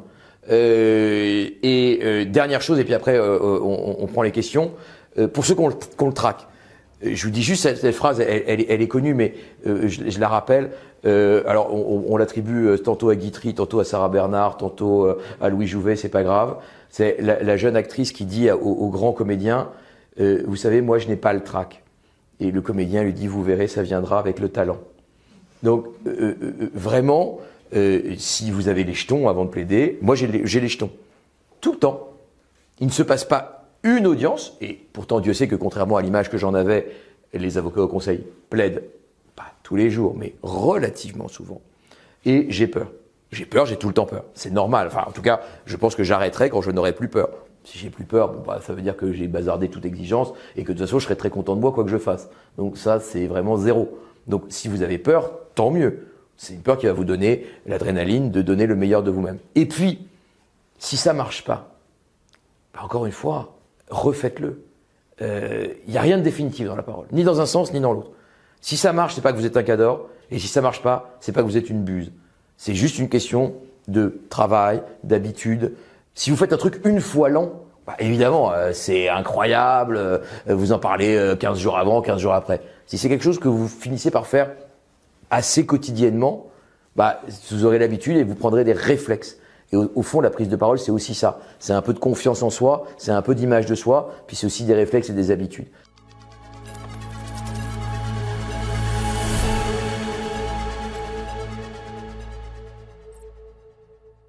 [0.50, 4.72] Euh, et euh, dernière chose, et puis après euh, on, prend les questions.
[5.18, 6.46] Euh, pour ceux qui ont le traque,
[7.04, 9.34] euh, je vous dis juste cette, phrase, elle, est connue, mais
[9.64, 10.70] je, je, la rappelle.
[11.06, 15.48] Euh, alors, on, l'attribue euh, tantôt à Guitry, tantôt à Sarah Bernard, tantôt euh, à
[15.48, 16.56] Louis Jouvet, c'est pas grave.
[16.90, 19.68] C'est la, jeune actrice qui dit au, au grand comédien
[20.20, 21.82] euh, Vous savez, moi, je n'ai pas le trac.
[22.40, 24.78] Et le comédien lui dit Vous verrez, ça viendra avec le talent.
[25.62, 26.34] Donc, euh,
[26.74, 27.38] vraiment,
[28.16, 30.90] si vous avez les jetons avant de plaider, moi, j'ai les, les jetons.
[31.60, 32.08] Tout le temps.
[32.80, 36.30] Il ne se passe pas une audience, et pourtant, Dieu sait que contrairement à l'image
[36.30, 36.90] que j'en avais,
[37.32, 38.82] les avocats au conseil plaident
[39.70, 41.60] tous les jours, mais relativement souvent.
[42.24, 42.88] Et j'ai peur.
[43.30, 44.24] J'ai peur, j'ai tout le temps peur.
[44.34, 44.88] C'est normal.
[44.88, 47.28] Enfin, en tout cas, je pense que j'arrêterai quand je n'aurai plus peur.
[47.62, 50.64] Si j'ai plus peur, bon, bah, ça veut dire que j'ai bazardé toute exigence et
[50.64, 52.30] que de toute façon, je serai très content de moi quoi que je fasse.
[52.58, 53.96] Donc ça, c'est vraiment zéro.
[54.26, 56.08] Donc si vous avez peur, tant mieux.
[56.36, 59.38] C'est une peur qui va vous donner l'adrénaline de donner le meilleur de vous-même.
[59.54, 60.04] Et puis,
[60.78, 61.76] si ça marche pas,
[62.74, 63.54] bah, encore une fois,
[63.90, 64.64] refaites-le.
[65.20, 67.80] Il euh, n'y a rien de définitif dans la parole, ni dans un sens, ni
[67.80, 68.10] dans l'autre.
[68.60, 71.16] Si ça marche, c'est pas que vous êtes un cador, et si ça marche pas,
[71.20, 72.12] c'est pas que vous êtes une buse.
[72.56, 73.54] C'est juste une question
[73.88, 75.74] de travail, d'habitude.
[76.14, 77.52] Si vous faites un truc une fois lent,
[77.86, 82.34] bah, évidemment, euh, c'est incroyable, euh, vous en parlez 15 euh, jours avant, 15 jours
[82.34, 82.60] après.
[82.86, 84.52] Si c'est quelque chose que vous finissez par faire
[85.30, 86.46] assez quotidiennement,
[86.94, 87.20] bah,
[87.50, 89.38] vous aurez l'habitude et vous prendrez des réflexes.
[89.72, 91.40] Et au, fond, la prise de parole, c'est aussi ça.
[91.60, 94.46] C'est un peu de confiance en soi, c'est un peu d'image de soi, puis c'est
[94.46, 95.66] aussi des réflexes et des habitudes.